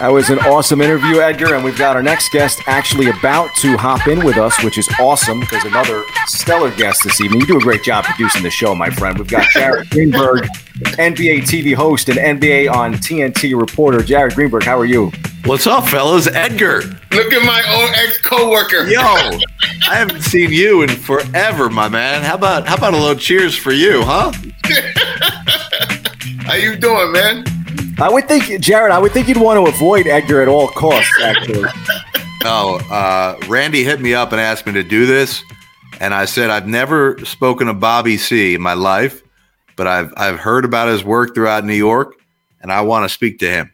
That 0.00 0.08
was 0.08 0.28
an 0.28 0.40
awesome 0.40 0.80
interview, 0.80 1.20
Edgar, 1.20 1.54
and 1.54 1.64
we've 1.64 1.78
got 1.78 1.94
our 1.94 2.02
next 2.02 2.32
guest 2.32 2.60
actually 2.66 3.10
about 3.10 3.54
to 3.56 3.76
hop 3.76 4.08
in 4.08 4.24
with 4.24 4.36
us, 4.36 4.62
which 4.64 4.76
is 4.76 4.88
awesome 5.00 5.38
because 5.38 5.64
another 5.64 6.02
stellar 6.26 6.72
guest 6.72 7.04
this 7.04 7.20
evening. 7.20 7.40
You 7.40 7.46
do 7.46 7.56
a 7.58 7.60
great 7.60 7.84
job 7.84 8.04
producing 8.04 8.42
the 8.42 8.50
show, 8.50 8.74
my 8.74 8.90
friend. 8.90 9.16
We've 9.16 9.28
got 9.28 9.48
Jared 9.50 9.88
Greenberg, 9.90 10.48
NBA 10.98 11.42
TV 11.42 11.74
host 11.74 12.08
and 12.08 12.18
NBA 12.18 12.70
on 12.72 12.94
TNT 12.94 13.58
reporter. 13.58 14.02
Jared 14.02 14.34
Greenberg, 14.34 14.64
how 14.64 14.76
are 14.76 14.84
you? 14.84 15.12
What's 15.44 15.68
up, 15.68 15.86
fellas? 15.86 16.26
Edgar. 16.26 16.80
Look 17.12 17.32
at 17.32 17.46
my 17.46 17.62
old 17.76 17.90
ex 17.94 18.20
coworker. 18.20 18.88
Yo, 18.88 19.00
I 19.00 19.94
haven't 19.94 20.22
seen 20.22 20.50
you 20.50 20.82
in 20.82 20.88
forever, 20.88 21.70
my 21.70 21.88
man. 21.88 22.22
How 22.22 22.34
about 22.34 22.66
how 22.66 22.74
about 22.74 22.94
a 22.94 22.98
little 22.98 23.14
cheers 23.14 23.56
for 23.56 23.72
you, 23.72 24.02
huh? 24.02 24.32
how 26.46 26.54
you 26.54 26.74
doing, 26.76 27.12
man? 27.12 27.53
I 28.00 28.10
would 28.10 28.26
think, 28.26 28.60
Jared, 28.60 28.90
I 28.92 28.98
would 28.98 29.12
think 29.12 29.28
you'd 29.28 29.36
want 29.36 29.64
to 29.64 29.72
avoid 29.72 30.06
Edgar 30.06 30.42
at 30.42 30.48
all 30.48 30.68
costs, 30.68 31.12
actually. 31.22 31.68
No, 32.42 32.76
uh, 32.90 33.38
Randy 33.48 33.84
hit 33.84 34.00
me 34.00 34.14
up 34.14 34.32
and 34.32 34.40
asked 34.40 34.66
me 34.66 34.72
to 34.74 34.82
do 34.82 35.06
this, 35.06 35.42
and 36.00 36.12
I 36.12 36.24
said 36.24 36.50
I've 36.50 36.66
never 36.66 37.18
spoken 37.24 37.68
to 37.68 37.74
Bobby 37.74 38.16
C 38.16 38.54
in 38.54 38.60
my 38.60 38.74
life, 38.74 39.22
but 39.76 39.86
I've 39.86 40.12
I've 40.16 40.38
heard 40.38 40.64
about 40.64 40.88
his 40.88 41.04
work 41.04 41.34
throughout 41.34 41.64
New 41.64 41.74
York, 41.74 42.14
and 42.60 42.70
I 42.70 42.82
want 42.82 43.08
to 43.08 43.08
speak 43.08 43.38
to 43.38 43.48
him. 43.48 43.72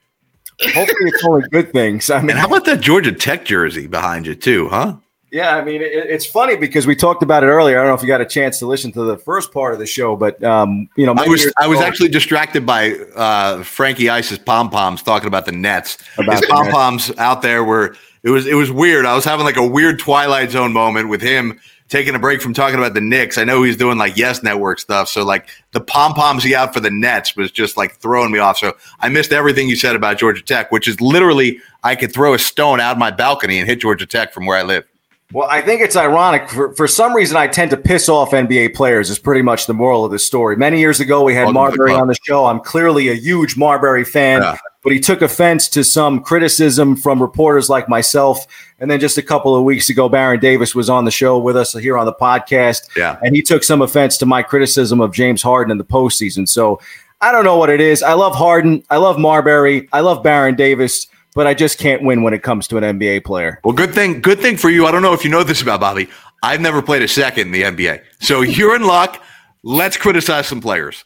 Hopefully, 0.63 1.11
it's 1.11 1.25
only 1.25 1.49
good 1.51 1.73
things. 1.73 2.11
I 2.11 2.21
mean, 2.21 2.31
And 2.31 2.39
how 2.39 2.47
about 2.47 2.67
that 2.67 2.81
Georgia 2.81 3.13
Tech 3.13 3.45
jersey 3.45 3.87
behind 3.87 4.27
you 4.27 4.35
too, 4.35 4.69
huh? 4.69 4.97
Yeah, 5.31 5.57
I 5.57 5.63
mean, 5.63 5.81
it, 5.81 5.91
it's 5.93 6.27
funny 6.27 6.57
because 6.57 6.87
we 6.87 6.97
talked 6.97 7.23
about 7.23 7.45
it 7.45 7.47
earlier. 7.47 7.79
I 7.79 7.83
don't 7.83 7.91
know 7.91 7.95
if 7.95 8.03
you 8.03 8.09
got 8.09 8.21
a 8.21 8.27
chance 8.27 8.59
to 8.59 8.67
listen 8.67 8.91
to 8.93 9.05
the 9.05 9.17
first 9.17 9.53
part 9.53 9.73
of 9.73 9.79
the 9.79 9.87
show, 9.87 10.17
but 10.17 10.43
um, 10.43 10.89
you 10.97 11.07
know, 11.07 11.15
I 11.17 11.29
was 11.29 11.53
I 11.57 11.69
was 11.69 11.81
actually 11.81 12.09
distracted 12.09 12.67
by 12.67 12.93
uh, 13.15 13.63
Frankie 13.63 14.11
Ice's 14.11 14.39
pom 14.39 14.71
poms 14.71 15.03
talking 15.03 15.29
about 15.29 15.47
the 15.47 15.53
Nets. 15.53 15.99
About 16.19 16.41
His 16.41 16.47
pom 16.51 16.69
poms 16.69 17.13
out 17.19 17.43
there 17.43 17.63
were 17.63 17.97
it 18.23 18.31
was 18.31 18.47
it 18.47 18.55
was 18.55 18.73
weird. 18.73 19.07
I 19.07 19.15
was 19.15 19.25
having 19.25 19.45
like 19.45 19.57
a 19.57 19.67
weird 19.67 20.01
Twilight 20.01 20.51
Zone 20.51 20.73
moment 20.73 21.09
with 21.09 21.23
him 21.23 21.61
taking 21.89 22.15
a 22.15 22.19
break 22.19 22.41
from 22.41 22.55
talking 22.55 22.79
about 22.79 22.95
the 22.95 23.01
Knicks. 23.01 23.39
I 23.39 23.45
know 23.45 23.63
he's 23.63 23.77
doing 23.77 23.99
like 23.99 24.17
Yes 24.17 24.43
Network 24.43 24.81
stuff, 24.81 25.09
so 25.09 25.25
like 25.25 25.49
the 25.73 25.81
pom 25.81 26.13
poms 26.15 26.43
he 26.43 26.57
out 26.57 26.75
for 26.75 26.81
the 26.81 26.91
Nets 26.91 27.37
was 27.37 27.53
just 27.53 27.77
like 27.77 27.97
throwing 27.97 28.33
me 28.33 28.41
off. 28.41 28.59
So 28.59 28.77
I 28.99 29.09
missed 29.09 29.33
everything 29.33 29.69
you 29.69 29.77
said 29.77 29.95
about 29.95 30.19
Georgia 30.19 30.43
Tech, 30.43 30.73
which 30.73 30.89
is 30.89 31.01
literally 31.01 31.61
I 31.85 31.95
could 31.95 32.13
throw 32.13 32.35
a 32.35 32.39
stone 32.39 32.81
out 32.81 32.99
my 32.99 33.13
balcony 33.13 33.61
and 33.61 33.69
hit 33.69 33.81
Georgia 33.81 34.07
Tech 34.07 34.33
from 34.33 34.45
where 34.45 34.59
I 34.59 34.63
live. 34.63 34.90
Well, 35.33 35.49
I 35.49 35.61
think 35.61 35.81
it's 35.81 35.95
ironic. 35.95 36.49
For, 36.49 36.75
for 36.75 36.89
some 36.89 37.15
reason, 37.15 37.37
I 37.37 37.47
tend 37.47 37.71
to 37.71 37.77
piss 37.77 38.09
off 38.09 38.33
NBA 38.33 38.75
players. 38.75 39.11
Is 39.11 39.19
pretty 39.19 39.43
much 39.43 39.67
the 39.67 39.75
moral 39.75 40.05
of 40.05 40.11
the 40.11 40.19
story. 40.19 40.57
Many 40.57 40.81
years 40.81 40.99
ago, 40.99 41.23
we 41.23 41.35
had 41.35 41.45
Welcome 41.45 41.55
Marbury 41.55 41.93
on 41.93 42.09
the 42.09 42.17
show. 42.25 42.47
I'm 42.47 42.59
clearly 42.61 43.09
a 43.09 43.15
huge 43.15 43.57
Marbury 43.57 44.05
fan, 44.05 44.43
Yeah. 44.43 44.57
but 44.83 44.93
he 44.93 44.99
took 44.99 45.23
offense 45.23 45.69
to 45.69 45.85
some 45.85 46.21
criticism 46.21 46.97
from 46.97 47.23
reporters 47.23 47.71
like 47.71 47.89
myself. 47.89 48.45
And 48.81 48.91
then 48.91 48.99
just 48.99 49.19
a 49.19 49.23
couple 49.23 49.55
of 49.55 49.63
weeks 49.63 49.89
ago, 49.89 50.09
Baron 50.09 50.41
Davis 50.41 50.75
was 50.75 50.91
on 50.91 51.05
the 51.05 51.11
show 51.13 51.39
with 51.39 51.57
us 51.57 51.75
here 51.75 51.97
on 51.97 52.07
the 52.07 52.15
podcast, 52.15 52.89
Yeah. 52.97 53.17
and 53.23 53.37
he 53.37 53.43
took 53.43 53.63
some 53.63 53.83
offense 53.83 54.19
to 54.19 54.27
my 54.27 54.43
criticism 54.43 55.01
of 55.01 55.13
James 55.13 55.43
Harden 55.43 55.71
in 55.71 55.79
the 55.79 55.85
postseason. 55.85 56.49
So 56.49 56.81
I 57.21 57.31
don't 57.31 57.45
know 57.45 57.57
what 57.57 57.71
it 57.71 57.81
is. 57.81 58.03
I 58.03 58.15
love 58.15 58.35
Harden. 58.35 58.83
I 58.91 58.97
love 58.97 59.17
Marbury. 59.19 59.89
I 59.93 60.01
love 60.01 60.25
Baron 60.25 60.57
Davis. 60.57 61.07
But 61.35 61.47
I 61.47 61.55
just 61.55 61.79
can't 61.79 62.03
win 62.03 62.23
when 62.23 62.35
it 62.35 62.43
comes 62.43 62.67
to 62.69 62.77
an 62.77 62.99
NBA 62.99 63.25
player. 63.25 63.61
Well, 63.65 63.75
good 63.75 63.95
thing, 63.95 64.21
good 64.21 64.41
thing 64.41 64.57
for 64.57 64.69
you. 64.69 64.87
I 64.87 64.91
don't 64.91 65.03
know 65.03 65.13
if 65.13 65.25
you 65.25 65.31
know 65.31 65.45
this 65.45 65.63
about 65.63 65.81
Bobby. 65.81 66.09
I've 66.43 66.61
never 66.61 66.83
played 66.83 67.03
a 67.03 67.09
second 67.09 67.49
in 67.49 67.53
the 67.53 67.63
NBA, 67.63 68.03
so 68.21 68.41
you're 68.41 68.75
in 68.75 68.83
luck. 68.83 69.23
Let's 69.63 69.97
criticize 69.97 70.47
some 70.47 70.61
players. 70.61 71.05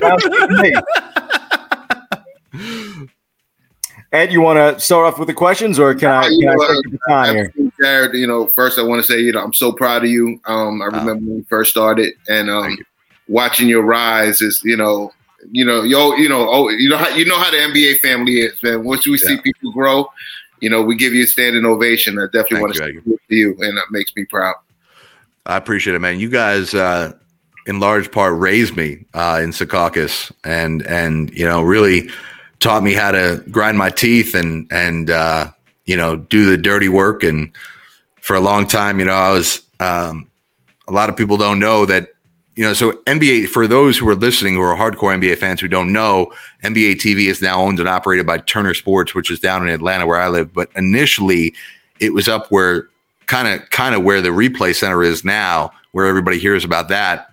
Sounds 0.00 0.22
good 0.24 0.48
to 0.48 0.62
me. 0.62 0.74
Ed, 4.12 4.32
you 4.32 4.40
want 4.40 4.56
to 4.56 4.80
start 4.82 5.12
off 5.12 5.18
with 5.18 5.28
the 5.28 5.34
questions, 5.34 5.78
or 5.78 5.94
can 5.94 6.10
I, 6.10 6.28
You 6.28 6.40
can 6.40 6.48
I 6.48 6.54
know, 6.54 6.62
uh, 6.62 6.74
take 6.74 6.92
the 6.92 6.98
time 7.08 7.34
here? 7.34 7.52
Jared, 7.80 8.14
you 8.14 8.26
know, 8.26 8.46
first 8.46 8.78
I 8.78 8.82
want 8.82 9.04
to 9.04 9.12
say, 9.12 9.20
you 9.20 9.32
know, 9.32 9.42
I'm 9.42 9.52
so 9.52 9.72
proud 9.72 10.04
of 10.04 10.10
you. 10.10 10.40
Um, 10.46 10.80
I 10.80 10.86
remember 10.86 11.14
when 11.14 11.36
you 11.36 11.46
first 11.48 11.70
started, 11.70 12.14
and 12.28 12.48
um, 12.48 12.70
you. 12.70 12.84
watching 13.28 13.68
your 13.68 13.82
rise 13.82 14.40
is, 14.40 14.62
you 14.64 14.76
know, 14.76 15.12
you 15.50 15.64
know, 15.64 15.82
yo, 15.82 16.14
you 16.14 16.28
know, 16.28 16.48
oh, 16.48 16.68
you 16.68 16.88
know 16.88 16.96
how 16.96 17.08
you 17.08 17.24
know 17.24 17.38
how 17.38 17.50
the 17.50 17.56
NBA 17.56 17.98
family 18.00 18.40
is, 18.40 18.62
man. 18.62 18.84
Once 18.84 19.06
we 19.06 19.18
see 19.18 19.40
people 19.40 19.72
grow, 19.72 20.10
you 20.60 20.70
know, 20.70 20.82
we 20.82 20.96
give 20.96 21.14
you 21.14 21.24
a 21.24 21.26
standing 21.26 21.64
ovation. 21.64 22.18
I 22.18 22.26
definitely 22.26 22.72
Thank 22.72 22.80
want 22.80 23.06
you, 23.06 23.16
to 23.16 23.20
to 23.28 23.34
you, 23.34 23.56
and 23.60 23.76
that 23.76 23.86
makes 23.90 24.12
me 24.16 24.24
proud. 24.24 24.54
I 25.46 25.56
appreciate 25.56 25.94
it, 25.94 26.00
man. 26.00 26.18
You 26.18 26.28
guys, 26.28 26.74
uh, 26.74 27.12
in 27.66 27.80
large 27.80 28.10
part, 28.10 28.38
raised 28.38 28.76
me 28.76 29.04
uh, 29.14 29.40
in 29.42 29.50
Secaucus, 29.50 30.32
and 30.44 30.82
and 30.86 31.30
you 31.30 31.46
know, 31.46 31.62
really 31.62 32.10
taught 32.60 32.82
me 32.82 32.94
how 32.94 33.10
to 33.12 33.44
grind 33.50 33.78
my 33.78 33.90
teeth 33.90 34.34
and 34.34 34.66
and 34.70 35.10
uh, 35.10 35.50
you 35.84 35.96
know, 35.96 36.16
do 36.16 36.50
the 36.50 36.56
dirty 36.56 36.88
work. 36.88 37.22
And 37.22 37.52
for 38.20 38.34
a 38.34 38.40
long 38.40 38.66
time, 38.66 38.98
you 38.98 39.04
know, 39.04 39.14
I 39.14 39.32
was. 39.32 39.62
Um, 39.78 40.30
a 40.88 40.92
lot 40.92 41.10
of 41.10 41.16
people 41.16 41.36
don't 41.36 41.58
know 41.58 41.84
that. 41.86 42.10
You 42.56 42.64
know, 42.64 42.72
so 42.72 42.92
NBA 43.04 43.48
for 43.48 43.66
those 43.66 43.98
who 43.98 44.08
are 44.08 44.14
listening 44.14 44.54
who 44.54 44.62
are 44.62 44.74
hardcore 44.74 45.14
NBA 45.14 45.36
fans 45.36 45.60
who 45.60 45.68
don't 45.68 45.92
know, 45.92 46.32
NBA 46.64 46.94
TV 46.94 47.28
is 47.28 47.42
now 47.42 47.60
owned 47.60 47.78
and 47.78 47.88
operated 47.88 48.26
by 48.26 48.38
Turner 48.38 48.72
Sports, 48.72 49.14
which 49.14 49.30
is 49.30 49.38
down 49.38 49.62
in 49.62 49.72
Atlanta 49.72 50.06
where 50.06 50.18
I 50.18 50.28
live. 50.28 50.54
But 50.54 50.70
initially, 50.74 51.54
it 52.00 52.14
was 52.14 52.28
up 52.28 52.50
where 52.50 52.88
kind 53.26 53.46
of 53.46 53.68
kind 53.70 53.94
of 53.94 54.02
where 54.02 54.22
the 54.22 54.30
replay 54.30 54.74
center 54.74 55.02
is 55.02 55.22
now, 55.22 55.70
where 55.92 56.06
everybody 56.06 56.38
hears 56.38 56.64
about 56.64 56.88
that, 56.88 57.30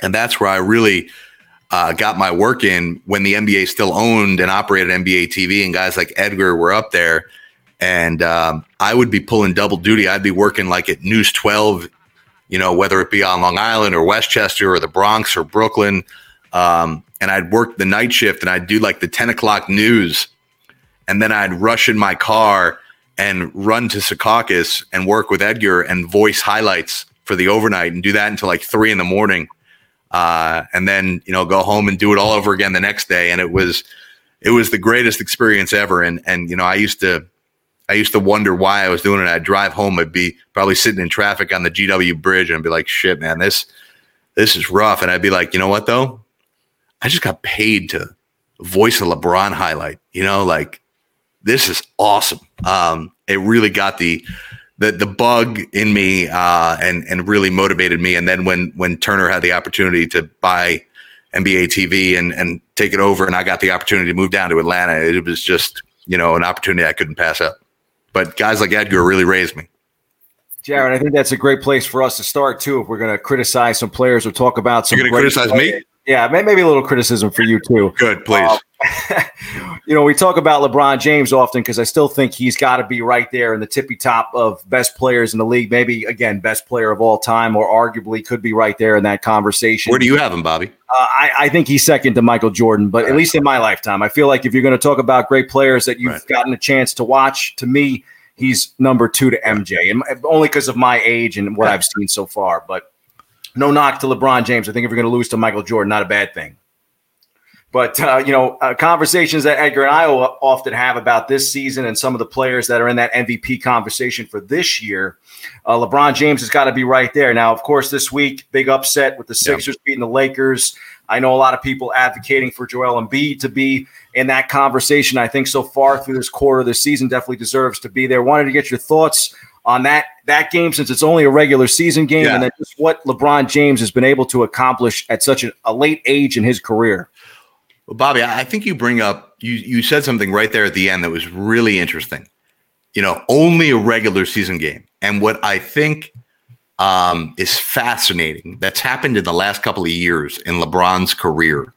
and 0.00 0.14
that's 0.14 0.40
where 0.40 0.48
I 0.48 0.56
really 0.56 1.10
uh, 1.70 1.92
got 1.92 2.16
my 2.16 2.30
work 2.30 2.64
in 2.64 3.02
when 3.04 3.24
the 3.24 3.34
NBA 3.34 3.68
still 3.68 3.92
owned 3.92 4.40
and 4.40 4.50
operated 4.50 4.88
NBA 4.88 5.26
TV, 5.26 5.62
and 5.64 5.74
guys 5.74 5.98
like 5.98 6.12
Edgar 6.16 6.56
were 6.56 6.72
up 6.72 6.90
there, 6.90 7.26
and 7.80 8.22
um, 8.22 8.64
I 8.80 8.94
would 8.94 9.10
be 9.10 9.20
pulling 9.20 9.52
double 9.52 9.76
duty. 9.76 10.08
I'd 10.08 10.22
be 10.22 10.30
working 10.30 10.68
like 10.68 10.88
at 10.88 11.02
News 11.02 11.32
Twelve, 11.32 11.88
you 12.48 12.58
know, 12.58 12.72
whether 12.72 13.00
it 13.00 13.10
be 13.10 13.22
on 13.22 13.40
Long 13.40 13.58
Island 13.58 13.94
or 13.94 14.04
Westchester 14.04 14.72
or 14.72 14.80
the 14.80 14.88
Bronx 14.88 15.36
or 15.36 15.44
Brooklyn, 15.44 16.02
um, 16.52 17.04
and 17.20 17.30
I'd 17.30 17.50
work 17.50 17.76
the 17.76 17.84
night 17.84 18.12
shift 18.12 18.42
and 18.42 18.50
I'd 18.50 18.66
do 18.66 18.78
like 18.78 19.00
the 19.00 19.08
ten 19.08 19.28
o'clock 19.30 19.68
news, 19.68 20.28
and 21.06 21.20
then 21.20 21.32
I'd 21.32 21.52
rush 21.52 21.88
in 21.88 21.98
my 21.98 22.14
car 22.14 22.78
and 23.18 23.50
run 23.54 23.88
to 23.88 23.98
Secaucus 23.98 24.84
and 24.92 25.06
work 25.06 25.28
with 25.28 25.42
Edgar 25.42 25.82
and 25.82 26.08
voice 26.08 26.40
highlights 26.40 27.04
for 27.24 27.34
the 27.34 27.48
overnight 27.48 27.92
and 27.92 28.02
do 28.02 28.12
that 28.12 28.30
until 28.30 28.46
like 28.46 28.62
three 28.62 28.92
in 28.92 28.98
the 28.98 29.04
morning. 29.04 29.48
Uh, 30.12 30.62
and 30.72 30.88
then, 30.88 31.20
you 31.26 31.32
know, 31.32 31.44
go 31.44 31.62
home 31.62 31.88
and 31.88 31.98
do 31.98 32.12
it 32.12 32.18
all 32.18 32.32
over 32.32 32.54
again 32.54 32.72
the 32.72 32.80
next 32.80 33.08
day. 33.08 33.30
And 33.30 33.40
it 33.40 33.50
was, 33.50 33.84
it 34.40 34.50
was 34.50 34.70
the 34.70 34.78
greatest 34.78 35.20
experience 35.20 35.72
ever. 35.72 36.02
And, 36.02 36.22
and, 36.24 36.48
you 36.48 36.56
know, 36.56 36.64
I 36.64 36.76
used 36.76 37.00
to, 37.00 37.26
I 37.88 37.94
used 37.94 38.12
to 38.12 38.20
wonder 38.20 38.54
why 38.54 38.84
I 38.84 38.88
was 38.88 39.02
doing 39.02 39.20
it. 39.20 39.28
I'd 39.28 39.44
drive 39.44 39.72
home. 39.72 39.98
I'd 39.98 40.12
be 40.12 40.36
probably 40.52 40.74
sitting 40.74 41.00
in 41.00 41.08
traffic 41.08 41.52
on 41.54 41.62
the 41.62 41.70
GW 41.70 42.20
bridge 42.20 42.50
and 42.50 42.58
I'd 42.58 42.62
be 42.62 42.68
like, 42.68 42.88
shit, 42.88 43.20
man, 43.20 43.38
this, 43.38 43.66
this 44.34 44.56
is 44.56 44.70
rough. 44.70 45.02
And 45.02 45.10
I'd 45.10 45.22
be 45.22 45.30
like, 45.30 45.54
you 45.54 45.58
know 45.58 45.68
what 45.68 45.86
though? 45.86 46.20
I 47.00 47.08
just 47.08 47.22
got 47.22 47.42
paid 47.42 47.90
to 47.90 48.14
voice 48.60 49.00
a 49.00 49.04
LeBron 49.04 49.52
highlight, 49.52 49.98
you 50.12 50.22
know, 50.22 50.44
like 50.44 50.82
this 51.42 51.68
is 51.68 51.82
awesome. 51.98 52.40
Um, 52.64 53.12
it 53.26 53.40
really 53.40 53.70
got 53.70 53.98
the 53.98 54.24
the 54.78 54.92
the 54.92 55.06
bug 55.06 55.60
in 55.72 55.92
me 55.92 56.28
uh, 56.28 56.76
and 56.80 57.04
and 57.08 57.28
really 57.28 57.50
motivated 57.50 58.00
me. 58.00 58.14
And 58.14 58.28
then 58.28 58.44
when 58.44 58.72
when 58.76 58.96
Turner 58.96 59.28
had 59.28 59.42
the 59.42 59.52
opportunity 59.52 60.06
to 60.08 60.22
buy 60.40 60.84
NBA 61.34 61.66
TV 61.66 62.18
and 62.18 62.32
and 62.32 62.60
take 62.76 62.92
it 62.92 63.00
over, 63.00 63.26
and 63.26 63.34
I 63.34 63.42
got 63.42 63.60
the 63.60 63.70
opportunity 63.70 64.10
to 64.10 64.14
move 64.14 64.30
down 64.30 64.50
to 64.50 64.58
Atlanta, 64.58 65.00
it 65.00 65.24
was 65.24 65.42
just 65.42 65.82
you 66.06 66.18
know 66.18 66.36
an 66.36 66.44
opportunity 66.44 66.86
I 66.86 66.92
couldn't 66.92 67.16
pass 67.16 67.40
up. 67.40 67.58
But 68.12 68.36
guys 68.36 68.60
like 68.60 68.72
Edgar 68.72 69.04
really 69.04 69.24
raised 69.24 69.56
me. 69.56 69.68
Jared, 70.62 70.92
I 70.92 70.98
think 70.98 71.14
that's 71.14 71.32
a 71.32 71.36
great 71.36 71.62
place 71.62 71.86
for 71.86 72.02
us 72.02 72.16
to 72.18 72.22
start 72.22 72.60
too. 72.60 72.80
If 72.80 72.88
we're 72.88 72.98
going 72.98 73.12
to 73.12 73.18
criticize 73.18 73.78
some 73.78 73.90
players 73.90 74.26
or 74.26 74.32
talk 74.32 74.58
about 74.58 74.86
some, 74.86 74.98
You're 74.98 75.08
gonna 75.08 75.22
great 75.22 75.32
criticize 75.32 75.52
me? 75.52 75.82
Yeah, 76.08 76.26
maybe 76.26 76.62
a 76.62 76.66
little 76.66 76.82
criticism 76.82 77.30
for 77.30 77.42
you 77.42 77.60
too. 77.60 77.92
Good, 77.98 78.24
please. 78.24 78.48
Uh, 79.10 79.22
you 79.86 79.94
know, 79.94 80.02
we 80.02 80.14
talk 80.14 80.38
about 80.38 80.62
LeBron 80.62 80.98
James 81.00 81.34
often 81.34 81.60
because 81.60 81.78
I 81.78 81.84
still 81.84 82.08
think 82.08 82.32
he's 82.32 82.56
got 82.56 82.78
to 82.78 82.86
be 82.86 83.02
right 83.02 83.30
there 83.30 83.52
in 83.52 83.60
the 83.60 83.66
tippy 83.66 83.94
top 83.94 84.30
of 84.32 84.66
best 84.70 84.96
players 84.96 85.34
in 85.34 85.38
the 85.38 85.44
league. 85.44 85.70
Maybe 85.70 86.04
again, 86.04 86.40
best 86.40 86.66
player 86.66 86.90
of 86.90 87.02
all 87.02 87.18
time, 87.18 87.54
or 87.56 87.68
arguably 87.68 88.24
could 88.24 88.40
be 88.40 88.54
right 88.54 88.78
there 88.78 88.96
in 88.96 89.02
that 89.02 89.20
conversation. 89.20 89.90
Where 89.90 89.98
do 89.98 90.06
you 90.06 90.16
have 90.16 90.32
him, 90.32 90.42
Bobby? 90.42 90.68
Uh, 90.68 90.94
I, 90.98 91.30
I 91.40 91.48
think 91.50 91.68
he's 91.68 91.84
second 91.84 92.14
to 92.14 92.22
Michael 92.22 92.48
Jordan, 92.50 92.88
but 92.88 93.04
at 93.04 93.14
least 93.14 93.34
in 93.34 93.42
my 93.44 93.58
lifetime, 93.58 94.02
I 94.02 94.08
feel 94.08 94.28
like 94.28 94.46
if 94.46 94.54
you're 94.54 94.62
going 94.62 94.72
to 94.72 94.78
talk 94.78 94.96
about 94.96 95.28
great 95.28 95.50
players 95.50 95.84
that 95.84 96.00
you've 96.00 96.12
Right. 96.14 96.26
gotten 96.26 96.54
a 96.54 96.58
chance 96.58 96.94
to 96.94 97.04
watch, 97.04 97.54
to 97.56 97.66
me, 97.66 98.02
he's 98.34 98.72
number 98.78 99.08
two 99.10 99.28
to 99.28 99.38
MJ, 99.42 99.90
and 99.90 100.02
only 100.24 100.48
because 100.48 100.68
of 100.68 100.76
my 100.76 101.02
age 101.04 101.36
and 101.36 101.54
what. 101.54 101.68
I've 101.68 101.84
seen 101.84 102.08
so 102.08 102.24
far. 102.24 102.64
But 102.66 102.90
no 103.58 103.70
knock 103.70 104.00
to 104.00 104.06
LeBron 104.06 104.44
James. 104.44 104.68
I 104.68 104.72
think 104.72 104.84
if 104.84 104.90
you're 104.90 104.96
going 104.96 105.10
to 105.10 105.16
lose 105.16 105.28
to 105.30 105.36
Michael 105.36 105.62
Jordan, 105.62 105.88
not 105.88 106.02
a 106.02 106.06
bad 106.06 106.32
thing. 106.32 106.56
But 107.70 108.00
uh, 108.00 108.22
you 108.24 108.32
know, 108.32 108.56
uh, 108.58 108.74
conversations 108.74 109.44
that 109.44 109.58
Edgar 109.58 109.82
and 109.82 109.94
I 109.94 110.06
often 110.06 110.72
have 110.72 110.96
about 110.96 111.28
this 111.28 111.52
season 111.52 111.84
and 111.84 111.98
some 111.98 112.14
of 112.14 112.18
the 112.18 112.26
players 112.26 112.66
that 112.68 112.80
are 112.80 112.88
in 112.88 112.96
that 112.96 113.12
MVP 113.12 113.62
conversation 113.62 114.24
for 114.26 114.40
this 114.40 114.82
year, 114.82 115.18
uh, 115.66 115.76
LeBron 115.76 116.14
James 116.14 116.40
has 116.40 116.48
got 116.48 116.64
to 116.64 116.72
be 116.72 116.84
right 116.84 117.12
there. 117.12 117.34
Now, 117.34 117.52
of 117.52 117.62
course, 117.62 117.90
this 117.90 118.10
week 118.10 118.48
big 118.52 118.70
upset 118.70 119.18
with 119.18 119.26
the 119.26 119.34
Yeah. 119.34 119.56
Sixers 119.56 119.76
beating 119.84 120.00
the 120.00 120.08
Lakers. 120.08 120.74
I 121.10 121.20
know 121.20 121.34
a 121.34 121.36
lot 121.36 121.52
of 121.54 121.62
people 121.62 121.92
advocating 121.94 122.50
for 122.50 122.66
Joel 122.66 123.02
Embiid 123.02 123.40
to 123.40 123.48
be 123.48 123.86
in 124.14 124.26
that 124.28 124.48
conversation. 124.48 125.18
I 125.18 125.28
think 125.28 125.46
so 125.46 125.62
far 125.62 125.98
through 125.98 126.16
this 126.16 126.28
quarter 126.28 126.60
of 126.60 126.66
the 126.66 126.74
season 126.74 127.08
definitely 127.08 127.36
deserves 127.36 127.80
to 127.80 127.88
be 127.90 128.06
there. 128.06 128.22
Wanted 128.22 128.44
to 128.44 128.52
get 128.52 128.70
your 128.70 128.78
thoughts 128.78 129.34
on 129.68 129.82
that 129.82 130.06
that 130.24 130.50
game 130.50 130.72
since 130.72 130.90
it's 130.90 131.02
only 131.02 131.24
a 131.24 131.30
regular 131.30 131.68
season 131.68 132.06
game 132.06 132.24
yeah. 132.24 132.34
and 132.34 132.42
then 132.42 132.50
just 132.58 132.74
what 132.78 133.04
LeBron 133.04 133.48
James 133.48 133.78
has 133.80 133.90
been 133.90 134.02
able 134.02 134.24
to 134.24 134.42
accomplish 134.42 135.06
at 135.08 135.22
such 135.22 135.44
a, 135.44 135.52
a 135.64 135.72
late 135.72 136.02
age 136.06 136.36
in 136.36 136.42
his 136.42 136.58
career. 136.58 137.10
Well, 137.86 137.96
Bobby, 137.96 138.22
I 138.22 138.44
think 138.44 138.66
you 138.66 138.74
bring 138.74 139.00
up 139.00 139.36
you 139.40 139.52
you 139.52 139.82
said 139.82 140.04
something 140.04 140.32
right 140.32 140.50
there 140.50 140.64
at 140.64 140.74
the 140.74 140.90
end 140.90 141.04
that 141.04 141.10
was 141.10 141.28
really 141.28 141.78
interesting. 141.78 142.28
You 142.94 143.02
know, 143.02 143.22
only 143.28 143.70
a 143.70 143.76
regular 143.76 144.24
season 144.24 144.58
game. 144.58 144.84
And 145.02 145.20
what 145.20 145.42
I 145.44 145.58
think 145.58 146.12
um, 146.78 147.34
is 147.36 147.58
fascinating 147.58 148.56
that's 148.60 148.80
happened 148.80 149.16
in 149.16 149.24
the 149.24 149.32
last 149.32 149.62
couple 149.62 149.84
of 149.84 149.90
years 149.90 150.38
in 150.38 150.54
LeBron's 150.54 151.12
career 151.12 151.74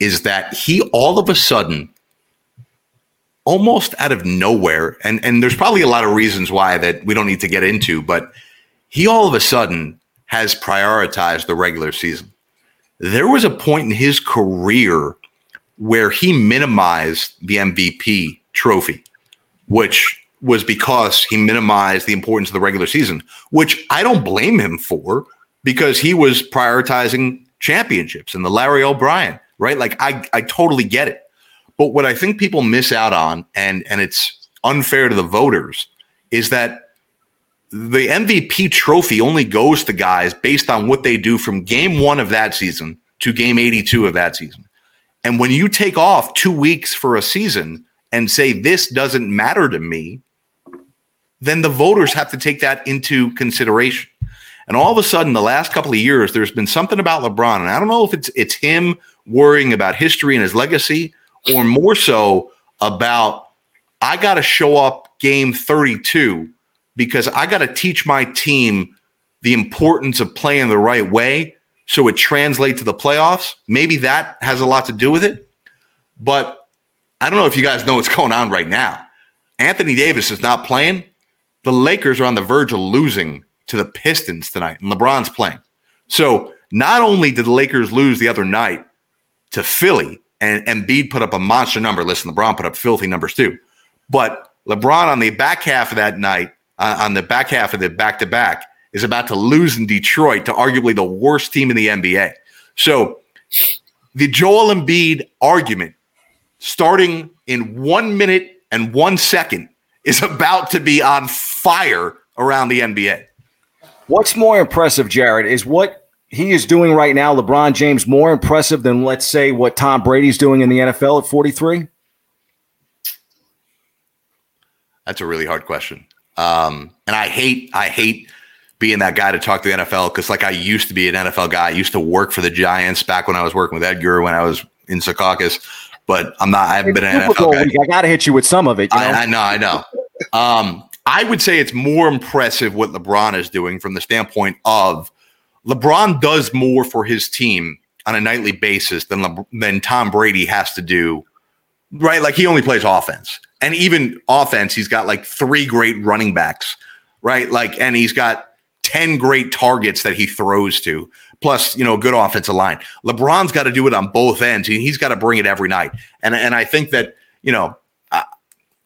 is 0.00 0.22
that 0.22 0.52
he 0.52 0.82
all 0.92 1.18
of 1.18 1.28
a 1.28 1.34
sudden, 1.34 1.88
almost 3.50 3.96
out 3.98 4.12
of 4.12 4.24
nowhere, 4.24 4.96
and, 5.02 5.24
and 5.24 5.42
there's 5.42 5.56
probably 5.56 5.80
a 5.80 5.88
lot 5.88 6.04
of 6.04 6.12
reasons 6.12 6.52
why 6.52 6.78
that 6.78 7.04
we 7.04 7.14
don't 7.14 7.26
need 7.26 7.40
to 7.40 7.48
get 7.48 7.64
into, 7.64 8.00
but 8.00 8.30
he 8.90 9.08
all 9.08 9.26
of 9.26 9.34
a 9.34 9.40
sudden 9.40 9.98
has 10.26 10.54
prioritized 10.54 11.46
the 11.46 11.56
regular 11.56 11.90
season. 11.90 12.32
There 13.00 13.26
was 13.26 13.42
a 13.42 13.50
point 13.50 13.86
in 13.86 13.90
his 13.90 14.20
career 14.20 15.16
where 15.78 16.10
he 16.10 16.32
minimized 16.32 17.34
the 17.44 17.56
MVP 17.56 18.38
trophy, 18.52 19.02
which 19.66 20.24
was 20.42 20.62
because 20.62 21.24
he 21.24 21.36
minimized 21.36 22.06
the 22.06 22.12
importance 22.12 22.50
of 22.50 22.52
the 22.52 22.60
regular 22.60 22.86
season, 22.86 23.20
which 23.50 23.84
I 23.90 24.04
don't 24.04 24.24
blame 24.24 24.60
him 24.60 24.78
for 24.78 25.26
because 25.64 25.98
he 25.98 26.14
was 26.14 26.48
prioritizing 26.48 27.44
championships 27.58 28.36
and 28.36 28.44
the 28.44 28.50
Larry 28.50 28.84
O'Brien, 28.84 29.40
right? 29.58 29.76
Like 29.76 30.00
I, 30.00 30.24
I 30.32 30.42
totally 30.42 30.84
get 30.84 31.08
it. 31.08 31.24
But 31.80 31.94
what 31.94 32.04
I 32.04 32.12
think 32.12 32.38
people 32.38 32.60
miss 32.60 32.92
out 32.92 33.14
on, 33.14 33.46
and 33.54 33.86
and 33.88 34.02
it's 34.02 34.50
unfair 34.64 35.08
to 35.08 35.14
the 35.14 35.22
voters, 35.22 35.88
is 36.30 36.50
that 36.50 36.90
the 37.70 38.06
MVP 38.06 38.70
trophy 38.70 39.18
only 39.18 39.44
goes 39.44 39.82
to 39.84 39.94
guys 39.94 40.34
based 40.34 40.68
on 40.68 40.88
what 40.88 41.04
they 41.04 41.16
do 41.16 41.38
from 41.38 41.64
game 41.64 42.00
one 42.00 42.20
of 42.20 42.28
that 42.28 42.54
season 42.54 42.98
to 43.20 43.32
game 43.32 43.58
82 43.58 44.06
of 44.06 44.12
that 44.12 44.36
season. 44.36 44.66
And 45.24 45.40
when 45.40 45.52
you 45.52 45.70
take 45.70 45.96
off 45.96 46.34
two 46.34 46.52
weeks 46.52 46.92
for 46.92 47.16
a 47.16 47.22
season 47.22 47.86
and 48.12 48.30
say, 48.30 48.52
this 48.52 48.90
doesn't 48.90 49.34
matter 49.34 49.66
to 49.70 49.78
me, 49.78 50.20
then 51.40 51.62
the 51.62 51.70
voters 51.70 52.12
have 52.12 52.30
to 52.32 52.36
take 52.36 52.60
that 52.60 52.86
into 52.86 53.32
consideration. 53.36 54.10
And 54.68 54.76
all 54.76 54.92
of 54.92 54.98
a 54.98 55.02
sudden, 55.02 55.32
the 55.32 55.40
last 55.40 55.72
couple 55.72 55.92
of 55.92 55.96
years, 55.96 56.34
there's 56.34 56.52
been 56.52 56.66
something 56.66 57.00
about 57.00 57.22
LeBron, 57.22 57.60
and 57.60 57.70
I 57.70 57.78
don't 57.78 57.88
know 57.88 58.04
if 58.04 58.12
it's 58.12 58.28
it's 58.36 58.54
him 58.54 58.98
worrying 59.24 59.72
about 59.72 59.94
history 59.94 60.36
and 60.36 60.42
his 60.42 60.54
legacy, 60.54 61.14
or 61.54 61.64
more 61.64 61.94
so 61.94 62.52
about 62.80 63.48
I 64.00 64.16
got 64.16 64.34
to 64.34 64.42
show 64.42 64.76
up 64.76 65.18
game 65.20 65.52
32 65.52 66.48
because 66.96 67.28
I 67.28 67.46
got 67.46 67.58
to 67.58 67.72
teach 67.72 68.06
my 68.06 68.24
team 68.24 68.96
the 69.42 69.52
importance 69.52 70.20
of 70.20 70.34
playing 70.34 70.68
the 70.68 70.78
right 70.78 71.10
way 71.10 71.56
so 71.86 72.08
it 72.08 72.16
translates 72.16 72.78
to 72.78 72.84
the 72.84 72.94
playoffs. 72.94 73.54
Maybe 73.68 73.96
that 73.98 74.36
has 74.40 74.60
a 74.60 74.66
lot 74.66 74.86
to 74.86 74.92
do 74.92 75.10
with 75.10 75.24
it. 75.24 75.48
But 76.18 76.68
I 77.20 77.30
don't 77.30 77.38
know 77.38 77.46
if 77.46 77.56
you 77.56 77.62
guys 77.62 77.84
know 77.84 77.96
what's 77.96 78.14
going 78.14 78.32
on 78.32 78.50
right 78.50 78.68
now. 78.68 79.04
Anthony 79.58 79.94
Davis 79.94 80.30
is 80.30 80.40
not 80.40 80.66
playing 80.66 81.04
the 81.64 81.72
Lakers 81.72 82.20
are 82.20 82.24
on 82.24 82.34
the 82.34 82.42
verge 82.42 82.72
of 82.72 82.78
losing 82.78 83.44
to 83.66 83.76
the 83.76 83.84
Pistons 83.84 84.50
tonight, 84.50 84.80
and 84.80 84.92
LeBron's 84.92 85.28
playing. 85.28 85.60
So 86.08 86.54
not 86.72 87.02
only 87.02 87.30
did 87.30 87.44
the 87.44 87.52
Lakers 87.52 87.92
lose 87.92 88.18
the 88.18 88.28
other 88.28 88.44
night 88.44 88.84
to 89.50 89.62
Philly, 89.62 90.20
and 90.40 90.64
Embiid 90.66 91.10
put 91.10 91.22
up 91.22 91.34
a 91.34 91.38
monster 91.38 91.80
number. 91.80 92.04
Listen, 92.04 92.34
LeBron 92.34 92.56
put 92.56 92.66
up 92.66 92.76
filthy 92.76 93.06
numbers 93.06 93.34
too. 93.34 93.58
But 94.08 94.52
LeBron 94.68 95.08
on 95.08 95.20
the 95.20 95.30
back 95.30 95.62
half 95.62 95.92
of 95.92 95.96
that 95.96 96.18
night, 96.18 96.52
uh, 96.78 96.98
on 97.00 97.14
the 97.14 97.22
back 97.22 97.48
half 97.48 97.74
of 97.74 97.80
the 97.80 97.90
back 97.90 98.18
to 98.20 98.26
back, 98.26 98.64
is 98.92 99.04
about 99.04 99.26
to 99.28 99.34
lose 99.34 99.76
in 99.76 99.86
Detroit 99.86 100.44
to 100.46 100.52
arguably 100.52 100.94
the 100.94 101.04
worst 101.04 101.52
team 101.52 101.70
in 101.70 101.76
the 101.76 101.88
NBA. 101.88 102.32
So 102.76 103.20
the 104.14 104.28
Joel 104.28 104.74
Embiid 104.74 105.28
argument, 105.40 105.94
starting 106.58 107.30
in 107.46 107.80
one 107.80 108.16
minute 108.16 108.62
and 108.72 108.92
one 108.92 109.16
second, 109.16 109.68
is 110.04 110.22
about 110.22 110.70
to 110.70 110.80
be 110.80 111.02
on 111.02 111.28
fire 111.28 112.16
around 112.38 112.68
the 112.68 112.80
NBA. 112.80 113.26
What's 114.06 114.34
more 114.34 114.58
impressive, 114.58 115.08
Jared, 115.08 115.46
is 115.46 115.64
what 115.64 116.09
he 116.30 116.52
is 116.52 116.64
doing 116.64 116.94
right 116.94 117.14
now, 117.14 117.34
LeBron 117.34 117.74
James, 117.74 118.06
more 118.06 118.32
impressive 118.32 118.82
than, 118.82 119.04
let's 119.04 119.26
say, 119.26 119.52
what 119.52 119.76
Tom 119.76 120.02
Brady's 120.02 120.38
doing 120.38 120.60
in 120.60 120.68
the 120.68 120.78
NFL 120.78 121.22
at 121.22 121.28
43? 121.28 121.88
That's 125.06 125.20
a 125.20 125.26
really 125.26 125.46
hard 125.46 125.66
question. 125.66 126.06
Um, 126.36 126.94
and 127.06 127.16
I 127.16 127.28
hate, 127.28 127.70
I 127.74 127.88
hate 127.88 128.30
being 128.78 129.00
that 129.00 129.16
guy 129.16 129.32
to 129.32 129.38
talk 129.38 129.62
to 129.62 129.68
the 129.68 129.76
NFL 129.84 130.10
because, 130.10 130.30
like, 130.30 130.44
I 130.44 130.50
used 130.50 130.88
to 130.88 130.94
be 130.94 131.08
an 131.08 131.14
NFL 131.14 131.50
guy. 131.50 131.66
I 131.66 131.70
used 131.70 131.92
to 131.92 132.00
work 132.00 132.32
for 132.32 132.40
the 132.40 132.50
Giants 132.50 133.02
back 133.02 133.26
when 133.26 133.36
I 133.36 133.42
was 133.42 133.54
working 133.54 133.78
with 133.78 133.84
Edgar 133.86 134.22
when 134.22 134.34
I 134.34 134.42
was 134.42 134.64
in 134.88 135.00
Secaucus 135.00 135.66
but 136.10 136.34
I'm 136.40 136.50
not. 136.50 136.68
I 136.68 136.74
haven't 136.74 136.90
it's 136.90 137.00
been 137.00 137.22
an 137.22 137.30
NFL 137.30 137.52
guy. 137.52 137.62
Week. 137.62 137.76
I 137.80 137.86
got 137.86 138.02
to 138.02 138.08
hit 138.08 138.26
you 138.26 138.32
with 138.32 138.44
some 138.44 138.66
of 138.66 138.80
it. 138.80 138.92
You 138.92 138.98
know? 138.98 139.06
I, 139.06 139.12
I, 139.12 139.26
know. 139.26 139.40
I 139.40 139.56
know. 139.56 139.84
Um, 140.32 140.88
I 141.06 141.22
would 141.22 141.40
say 141.40 141.60
it's 141.60 141.72
more 141.72 142.08
impressive 142.08 142.74
what 142.74 142.90
LeBron 142.90 143.38
is 143.38 143.48
doing 143.48 143.78
from 143.78 143.94
the 143.94 144.00
standpoint 144.00 144.56
of 144.64 145.08
LeBron 145.66 146.20
does 146.20 146.52
more 146.54 146.84
for 146.84 147.04
his 147.04 147.28
team 147.28 147.78
on 148.06 148.14
a 148.14 148.20
nightly 148.20 148.52
basis 148.52 149.04
than 149.04 149.22
Le- 149.22 149.46
than 149.52 149.80
Tom 149.80 150.10
Brady 150.10 150.46
has 150.46 150.72
to 150.74 150.82
do. 150.82 151.24
Right, 151.92 152.22
like 152.22 152.36
he 152.36 152.46
only 152.46 152.62
plays 152.62 152.84
offense, 152.84 153.40
and 153.60 153.74
even 153.74 154.20
offense, 154.28 154.74
he's 154.74 154.88
got 154.88 155.06
like 155.06 155.24
three 155.24 155.66
great 155.66 156.02
running 156.04 156.32
backs. 156.34 156.76
Right, 157.22 157.50
like, 157.50 157.78
and 157.78 157.96
he's 157.96 158.12
got 158.14 158.50
10 158.82 159.18
great 159.18 159.52
targets 159.52 160.02
that 160.02 160.14
he 160.14 160.26
throws 160.26 160.80
to, 160.80 161.10
plus, 161.40 161.76
you 161.76 161.84
know, 161.84 161.96
good 161.96 162.14
offensive 162.14 162.54
line. 162.54 162.78
LeBron's 163.04 163.52
got 163.52 163.64
to 163.64 163.72
do 163.72 163.86
it 163.86 163.94
on 163.94 164.08
both 164.08 164.42
ends. 164.42 164.66
He's 164.66 164.96
got 164.96 165.08
to 165.08 165.16
bring 165.16 165.38
it 165.38 165.46
every 165.46 165.68
night. 165.68 165.92
And, 166.22 166.34
and 166.34 166.54
I 166.54 166.64
think 166.64 166.90
that, 166.90 167.14
you 167.42 167.52
know, 167.52 167.76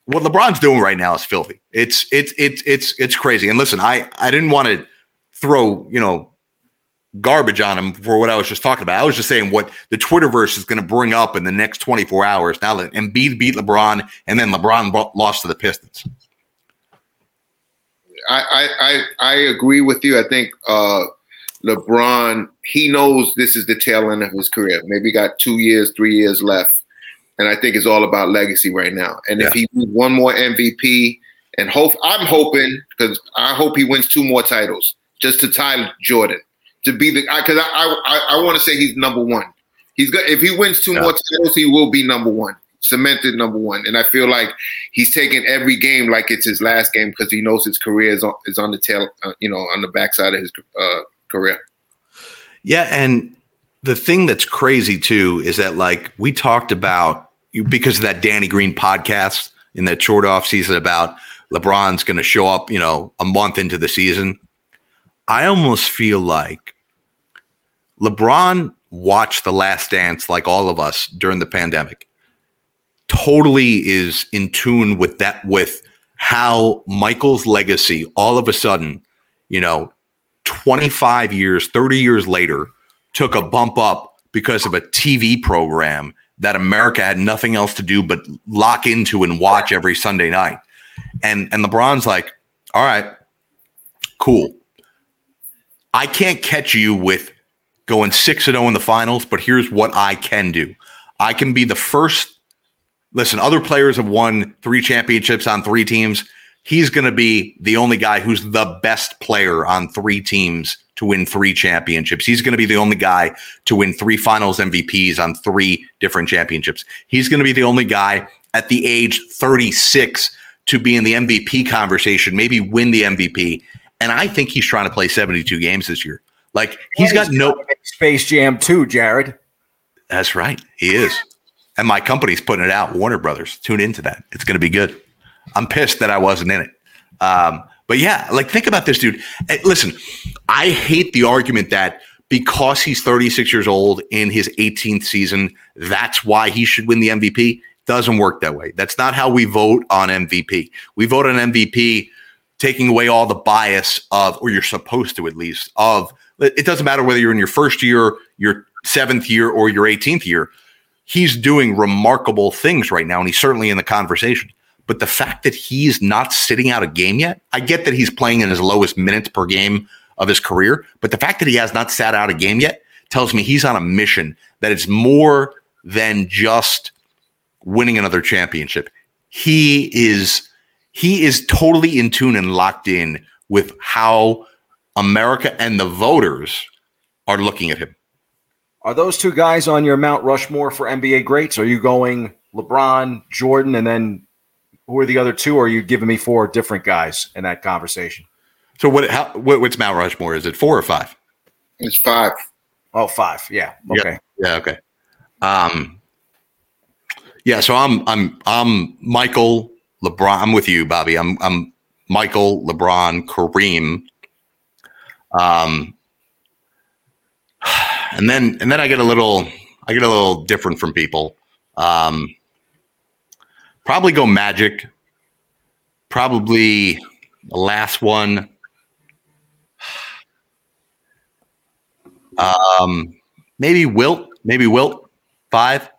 what 0.07 0.23
LeBron's 0.23 0.59
doing 0.59 0.81
right 0.81 0.99
now 0.99 1.15
is 1.15 1.25
filthy. 1.25 1.61
It's, 1.73 2.07
it's, 2.13 2.35
it's, 2.37 2.63
it's, 2.67 2.99
it's 2.99 3.17
crazy. 3.17 3.49
And 3.49 3.59
listen, 3.59 3.81
I, 3.81 4.11
I 4.19 4.31
didn't 4.31 4.51
want 4.51 4.69
to 4.69 4.87
throw, 5.33 5.89
you 5.91 5.99
know, 5.99 6.31
garbage 7.21 7.61
on 7.61 7.79
him 7.79 7.93
for 7.93 8.19
what 8.19 8.31
I 8.31 8.37
was 8.37 8.49
just 8.49 8.63
talking 8.63 8.83
about. 8.83 9.01
I 9.01 9.05
was 9.05 9.17
just 9.17 9.29
saying 9.29 9.51
what 9.51 9.71
the 9.91 9.97
Twitterverse 9.97 10.59
is 10.59 10.65
going 10.65 10.81
to 10.81 10.87
bring 10.87 11.13
up 11.13 11.37
in 11.37 11.45
the 11.45 11.53
next 11.53 11.79
24 11.79 12.25
hours 12.25 12.61
now 12.61 12.75
that 12.75 12.93
Embiid 12.93 13.39
beat 13.39 13.55
LeBron 13.55 14.09
and 14.27 14.39
then 14.39 14.51
LeBron 14.51 15.15
lost 15.15 15.43
to 15.43 15.49
the 15.49 15.55
Pistons. 15.55 16.05
I, 18.29 18.69
I 18.81 19.03
I 19.21 19.35
agree 19.35 19.83
with 19.83 20.03
you. 20.03 20.19
I 20.19 20.27
think 20.27 20.51
uh, 20.67 21.05
LeBron 21.65 22.49
he 22.65 22.91
knows 22.91 23.33
this 23.37 23.55
is 23.55 23.67
the 23.67 23.79
tail 23.79 24.11
end 24.11 24.23
of 24.23 24.33
his 24.33 24.49
career. 24.49 24.81
Maybe 24.87 25.13
got 25.13 25.39
two 25.39 25.59
years, 25.59 25.93
three 25.95 26.17
years 26.17 26.43
left, 26.43 26.75
and 27.39 27.49
I 27.49 27.57
think 27.57 27.77
it's 27.77 27.87
all 27.87 28.03
about 28.03 28.31
legacy 28.31 28.73
right 28.73 28.95
now. 28.95 29.21
And 29.29 29.41
yeah. 29.41 29.49
if 29.49 29.53
he 29.53 29.69
wins 29.75 29.93
one 29.93 30.13
more 30.13 30.33
MVP, 30.33 31.19
and 31.59 31.69
hope 31.69 31.93
I'm 32.03 32.27
hoping 32.27 32.81
because 32.97 33.21
I 33.37 33.55
hope 33.55 33.77
he 33.77 33.85
wins 33.85 34.09
two 34.09 34.25
more 34.25 34.43
titles 34.43 34.97
just 35.21 35.39
to 35.41 35.51
tie 35.51 35.91
Jordan 36.01 36.41
to 36.85 36.93
be 36.93 37.11
the 37.11 37.27
guy, 37.27 37.41
because 37.41 37.59
I 37.59 37.69
I, 37.73 38.03
I, 38.05 38.37
I 38.37 38.43
want 38.43 38.57
to 38.57 38.63
say 38.63 38.77
he's 38.77 38.97
number 38.97 39.23
one. 39.23 39.45
He's 39.95 40.11
got 40.11 40.25
if 40.27 40.41
he 40.41 40.57
wins 40.57 40.81
two 40.81 40.93
yeah. 40.93 41.01
more 41.01 41.13
titles, 41.13 41.55
he 41.55 41.67
will 41.67 41.91
be 41.91 42.07
number 42.07 42.31
one 42.31 42.57
cemented 42.85 43.35
number 43.35 43.59
one. 43.59 43.83
And 43.87 43.97
I 43.97 44.03
feel 44.05 44.29
like 44.29 44.51
he's 44.93 45.13
taking 45.13 45.45
every 45.47 45.77
game 45.77 46.11
like 46.11 46.31
it's 46.31 46.45
his 46.45 46.61
last 46.61 46.93
game 46.93 47.11
because 47.11 47.33
he 47.33 47.41
knows 47.41 47.65
his 47.65 47.79
career 47.79 48.13
is 48.13 48.23
on, 48.23 48.35
is 48.45 48.59
on 48.59 48.71
the 48.71 48.79
tail, 48.79 49.09
uh, 49.23 49.33
you 49.41 49.49
know, 49.49 49.57
on 49.57 49.81
the 49.81 49.89
backside 49.89 50.35
of 50.35 50.41
his 50.41 50.53
uh, 50.79 51.01
career. 51.29 51.59
Yeah, 52.63 52.87
and 52.91 53.35
the 53.83 53.97
thing 53.97 54.27
that's 54.27 54.45
crazy 54.45 54.99
too 54.99 55.43
is 55.45 55.57
that 55.57 55.77
like 55.77 56.13
we 56.19 56.33
talked 56.33 56.73
about 56.73 57.31
because 57.69 57.97
of 57.97 58.03
that 58.03 58.21
Danny 58.21 58.49
Green 58.49 58.75
podcast 58.75 59.51
in 59.75 59.87
that 59.87 60.03
short 60.03 60.25
off 60.25 60.47
season 60.47 60.77
about 60.77 61.17
LeBron's 61.53 62.05
going 62.05 62.17
to 62.17 62.23
show 62.23 62.47
up, 62.47 62.71
you 62.71 62.79
know, 62.79 63.13
a 63.19 63.25
month 63.25 63.59
into 63.59 63.79
the 63.79 63.89
season. 63.89 64.39
I 65.27 65.47
almost 65.47 65.91
feel 65.91 66.21
like 66.21 66.74
LeBron 68.01 68.75
watched 68.91 69.45
The 69.45 69.53
Last 69.53 69.91
Dance 69.91 70.29
like 70.29 70.49
all 70.49 70.69
of 70.69 70.79
us 70.79 71.07
during 71.09 71.39
the 71.39 71.47
pandemic 71.47 72.09
totally 73.09 73.87
is 73.87 74.27
in 74.33 74.51
tune 74.51 74.99
with 74.99 75.19
that 75.19 75.45
with 75.45 75.83
how 76.17 76.83
Michael's 76.87 77.47
legacy 77.47 78.11
all 78.17 78.39
of 78.39 78.49
a 78.49 78.53
sudden, 78.53 79.03
you 79.49 79.61
know, 79.61 79.93
25 80.45 81.33
years, 81.33 81.69
30 81.69 81.99
years 81.99 82.27
later 82.29 82.69
took 83.13 83.35
a 83.35 83.43
bump 83.43 83.79
up 83.79 84.21
because 84.33 84.67
of 84.67 84.75
a 84.75 84.81
TV 84.81 85.41
program 85.41 86.15
that 86.39 86.57
America 86.57 87.03
had 87.03 87.19
nothing 87.19 87.55
else 87.55 87.75
to 87.75 87.83
do 87.83 88.03
but 88.03 88.21
lock 88.49 88.87
into 88.87 89.23
and 89.23 89.39
watch 89.39 89.71
every 89.71 89.95
Sunday 89.95 90.31
night. 90.31 90.59
And 91.23 91.49
and 91.53 91.65
LeBron's 91.65 92.07
like, 92.07 92.33
"All 92.73 92.85
right, 92.85 93.13
cool. 94.19 94.55
I 95.93 96.07
can't 96.07 96.43
catch 96.43 96.75
you 96.75 96.95
with 96.95 97.31
going 97.87 98.13
6 98.13 98.49
and 98.49 98.55
0 98.57 98.69
in 98.69 98.75
the 98.75 98.81
finals, 98.81 99.25
but 99.25 99.41
here's 99.41 99.71
what 99.71 99.95
I 99.95 100.15
can 100.15 100.53
do 100.53 100.75
I 101.21 101.33
can 101.33 101.53
be 101.53 101.65
the 101.65 101.75
first. 101.75 102.39
Listen, 103.13 103.39
other 103.39 103.61
players 103.61 103.97
have 103.97 104.09
won 104.09 104.55
three 104.63 104.83
championships 104.83 105.47
on 105.47 105.63
three 105.63 105.85
teams. 105.85 106.25
He's 106.65 106.91
going 106.91 107.05
to 107.05 107.13
be 107.13 107.57
the 107.61 107.77
only 107.77 107.97
guy 107.97 108.21
who's 108.21 108.43
the 108.43 108.79
best 108.83 109.21
player 109.21 109.65
on 109.67 109.89
three 109.89 110.21
teams 110.21 110.79
to 110.97 111.05
win 111.05 111.27
three 111.27 111.53
championships. 111.53 112.25
He's 112.25 112.43
going 112.43 112.53
to 112.53 112.59
be 112.59 112.67
the 112.67 112.77
only 112.77 112.97
guy 112.97 113.35
to 113.67 113.77
win 113.77 113.93
three 113.93 114.17
finals 114.17 114.59
MVPs 114.59 115.19
on 115.19 115.35
three 115.37 115.87
different 116.01 116.29
championships. 116.29 116.85
He's 117.07 117.29
going 117.29 117.39
to 117.39 117.45
be 117.45 117.53
the 117.53 117.65
only 117.65 117.85
guy 117.85 118.27
at 118.55 118.69
the 118.69 118.87
age 118.87 119.21
36 119.33 120.37
to 120.67 120.79
be 120.79 120.97
in 120.97 121.05
the 121.05 121.13
MVP 121.13 121.69
conversation, 121.69 122.35
maybe 122.35 122.61
win 122.61 122.91
the 122.91 123.03
MVP. 123.03 123.63
And 124.01 124.11
I 124.13 124.27
think 124.27 124.49
he's 124.49 124.67
trying 124.67 124.89
to 124.89 124.95
play 124.95 125.09
72 125.09 125.61
games 125.61 125.87
this 125.87 126.05
year. 126.05 126.23
Like 126.55 126.79
he's 126.95 127.13
got 127.13 127.31
no 127.31 127.57
Space 127.83 128.27
Jam 128.27 128.59
2, 128.59 128.87
Jared. 128.87 129.37
That's 130.09 130.35
right. 130.35 130.61
He 130.77 130.95
is. 130.95 131.13
And 131.77 131.89
my 131.89 132.01
company's 132.01 132.41
putting 132.41 132.65
it 132.65 132.71
out, 132.71 132.95
Warner 132.95 133.19
Brothers. 133.19 133.59
Tune 133.59 133.81
into 133.81 134.01
that. 134.03 134.23
It's 134.33 134.45
going 134.45 134.55
to 134.55 134.61
be 134.61 134.69
good. 134.69 135.01
I'm 135.57 135.67
pissed 135.67 135.99
that 135.99 136.11
I 136.11 136.19
wasn't 136.19 136.53
in 136.53 136.61
it. 136.61 136.71
Um, 137.21 137.65
but 137.87 137.99
yeah, 137.99 138.29
like 138.33 138.49
think 138.49 138.67
about 138.67 138.87
this 138.87 138.99
dude. 138.99 139.21
Listen, 139.65 139.93
I 140.49 140.71
hate 140.71 141.13
the 141.13 141.25
argument 141.25 141.71
that 141.71 142.01
because 142.29 142.83
he's 142.83 143.03
36 143.03 143.53
years 143.53 143.69
old 143.69 144.03
in 144.11 144.31
his 144.31 144.49
18th 144.59 145.05
season, 145.05 145.55
that's 145.77 146.25
why 146.25 146.49
he 146.51 146.65
should 146.65 146.89
win 146.89 147.01
the 147.01 147.09
MVP. 147.09 147.61
Doesn't 147.87 148.17
work 148.17 148.41
that 148.41 148.55
way. 148.55 148.73
That's 148.77 148.97
not 148.97 149.15
how 149.15 149.29
we 149.29 149.45
vote 149.45 149.85
on 149.91 150.09
MVP. 150.09 150.71
We 150.97 151.07
vote 151.07 151.27
on 151.27 151.35
MVP 151.53 152.09
taking 152.59 152.89
away 152.89 153.09
all 153.09 153.27
the 153.27 153.35
bias 153.35 154.07
of, 154.11 154.39
or 154.41 154.49
you're 154.49 154.63
supposed 154.63 155.17
to 155.17 155.27
at 155.27 155.37
least, 155.37 155.71
of 155.77 156.13
it 156.39 156.67
doesn't 156.67 156.85
matter 156.85 157.03
whether 157.03 157.19
you're 157.19 157.33
in 157.33 157.39
your 157.39 157.47
first 157.47 157.83
year, 157.83 158.17
your 158.39 158.67
seventh 158.85 159.31
year, 159.31 159.51
or 159.51 159.69
your 159.69 159.85
18th 159.85 160.27
year. 160.27 160.51
He's 161.05 161.37
doing 161.37 161.77
remarkable 161.77 162.51
things 162.51 162.91
right 162.91 163.07
now, 163.07 163.19
and 163.19 163.29
he's 163.29 163.39
certainly 163.39 163.71
in 163.71 163.77
the 163.77 163.83
conversation. 163.83 164.51
But 164.87 165.01
the 165.01 165.07
fact 165.07 165.45
that 165.45 165.55
he's 165.55 166.03
not 166.03 166.33
sitting 166.33 166.71
out 166.71 166.83
a 166.83 166.87
game 166.87 167.19
yet, 167.19 167.41
I 167.53 167.61
get 167.61 167.85
that 167.85 167.95
he's 167.95 168.11
playing 168.11 168.41
in 168.41 168.51
his 168.51 168.61
lowest 168.61 168.99
minutes 168.99 169.29
per 169.29 169.47
game 169.47 169.89
of 170.19 170.29
his 170.29 170.41
career, 170.41 170.85
but 171.01 171.11
the 171.11 171.17
fact 171.17 171.41
that 171.41 171.49
he 171.49 171.57
has 171.57 171.75
not 171.75 171.91
sat 171.91 172.15
out 172.15 172.31
a 172.31 172.35
game 172.35 172.61
yet 172.61 172.83
tells 173.11 173.35
me 173.35 173.43
he's 173.43 173.65
on 173.65 173.77
a 173.77 173.81
mission 173.81 174.37
that 174.61 174.73
it's 174.73 174.87
more 174.87 175.55
than 175.83 176.29
just 176.29 176.93
winning 177.65 177.99
another 177.99 178.21
championship. 178.21 178.91
He 179.29 179.91
is 179.93 180.49
he 180.93 181.25
is 181.25 181.45
totally 181.47 181.99
in 181.99 182.11
tune 182.11 182.37
and 182.37 182.55
locked 182.55 182.87
in 182.87 183.25
with 183.49 183.73
how 183.81 184.47
America 184.97 185.61
and 185.61 185.79
the 185.79 185.89
voters 185.89 186.65
are 187.27 187.39
looking 187.39 187.71
at 187.71 187.79
him. 187.79 187.95
Are 188.83 188.95
those 188.95 189.17
two 189.17 189.33
guys 189.33 189.67
on 189.67 189.85
your 189.85 189.97
Mount 189.97 190.25
Rushmore 190.25 190.71
for 190.71 190.87
NBA 190.87 191.25
greats? 191.25 191.59
Are 191.59 191.65
you 191.65 191.81
going 191.81 192.35
LeBron, 192.55 193.23
Jordan, 193.31 193.75
and 193.75 193.87
then 193.87 194.27
who 194.87 194.99
are 194.99 195.07
the 195.07 195.19
other 195.19 195.33
two? 195.33 195.57
Or 195.57 195.65
are 195.65 195.69
you 195.69 195.83
giving 195.83 196.07
me 196.07 196.19
four 196.19 196.47
different 196.47 196.85
guys 196.85 197.31
in 197.35 197.45
that 197.45 197.63
conversation? 197.63 198.27
So 198.79 198.89
what? 198.89 199.09
How, 199.11 199.33
what 199.33 199.61
what's 199.61 199.79
Mount 199.79 199.97
Rushmore? 199.97 200.35
Is 200.35 200.45
it 200.47 200.57
four 200.57 200.77
or 200.77 200.83
five? 200.83 201.17
It's 201.79 201.99
five. 201.99 202.33
Oh, 202.93 203.07
five. 203.07 203.47
Yeah. 203.51 203.75
Okay. 203.99 204.19
Yeah. 204.39 204.49
yeah 204.49 204.57
okay. 204.57 204.79
Um. 205.41 206.01
Yeah. 207.45 207.61
So 207.61 207.75
I'm 207.75 208.07
I'm 208.07 208.39
I'm 208.47 208.97
Michael 209.01 209.71
LeBron. 210.05 210.43
I'm 210.43 210.53
with 210.53 210.69
you, 210.69 210.85
Bobby. 210.85 211.17
I'm 211.17 211.39
I'm 211.41 211.73
Michael 212.09 212.65
LeBron 212.67 213.27
Kareem. 213.27 214.03
Um. 215.39 215.95
And 218.13 218.31
then 218.31 218.59
and 218.61 218.71
then 218.71 218.81
I 218.81 218.87
get 218.87 219.01
a 219.01 219.05
little 219.05 219.49
I 219.89 219.93
get 219.93 220.03
a 220.03 220.09
little 220.09 220.45
different 220.45 220.79
from 220.79 220.93
people. 220.93 221.37
Um 221.77 222.29
Probably 223.85 224.13
go 224.13 224.27
Magic. 224.27 224.87
Probably 226.09 226.95
the 226.95 227.57
last 227.57 228.01
one. 228.01 228.49
Um, 232.39 233.21
maybe 233.59 233.85
Wilt. 233.87 234.29
Maybe 234.43 234.67
Wilt. 234.67 235.11
Five. 235.51 235.91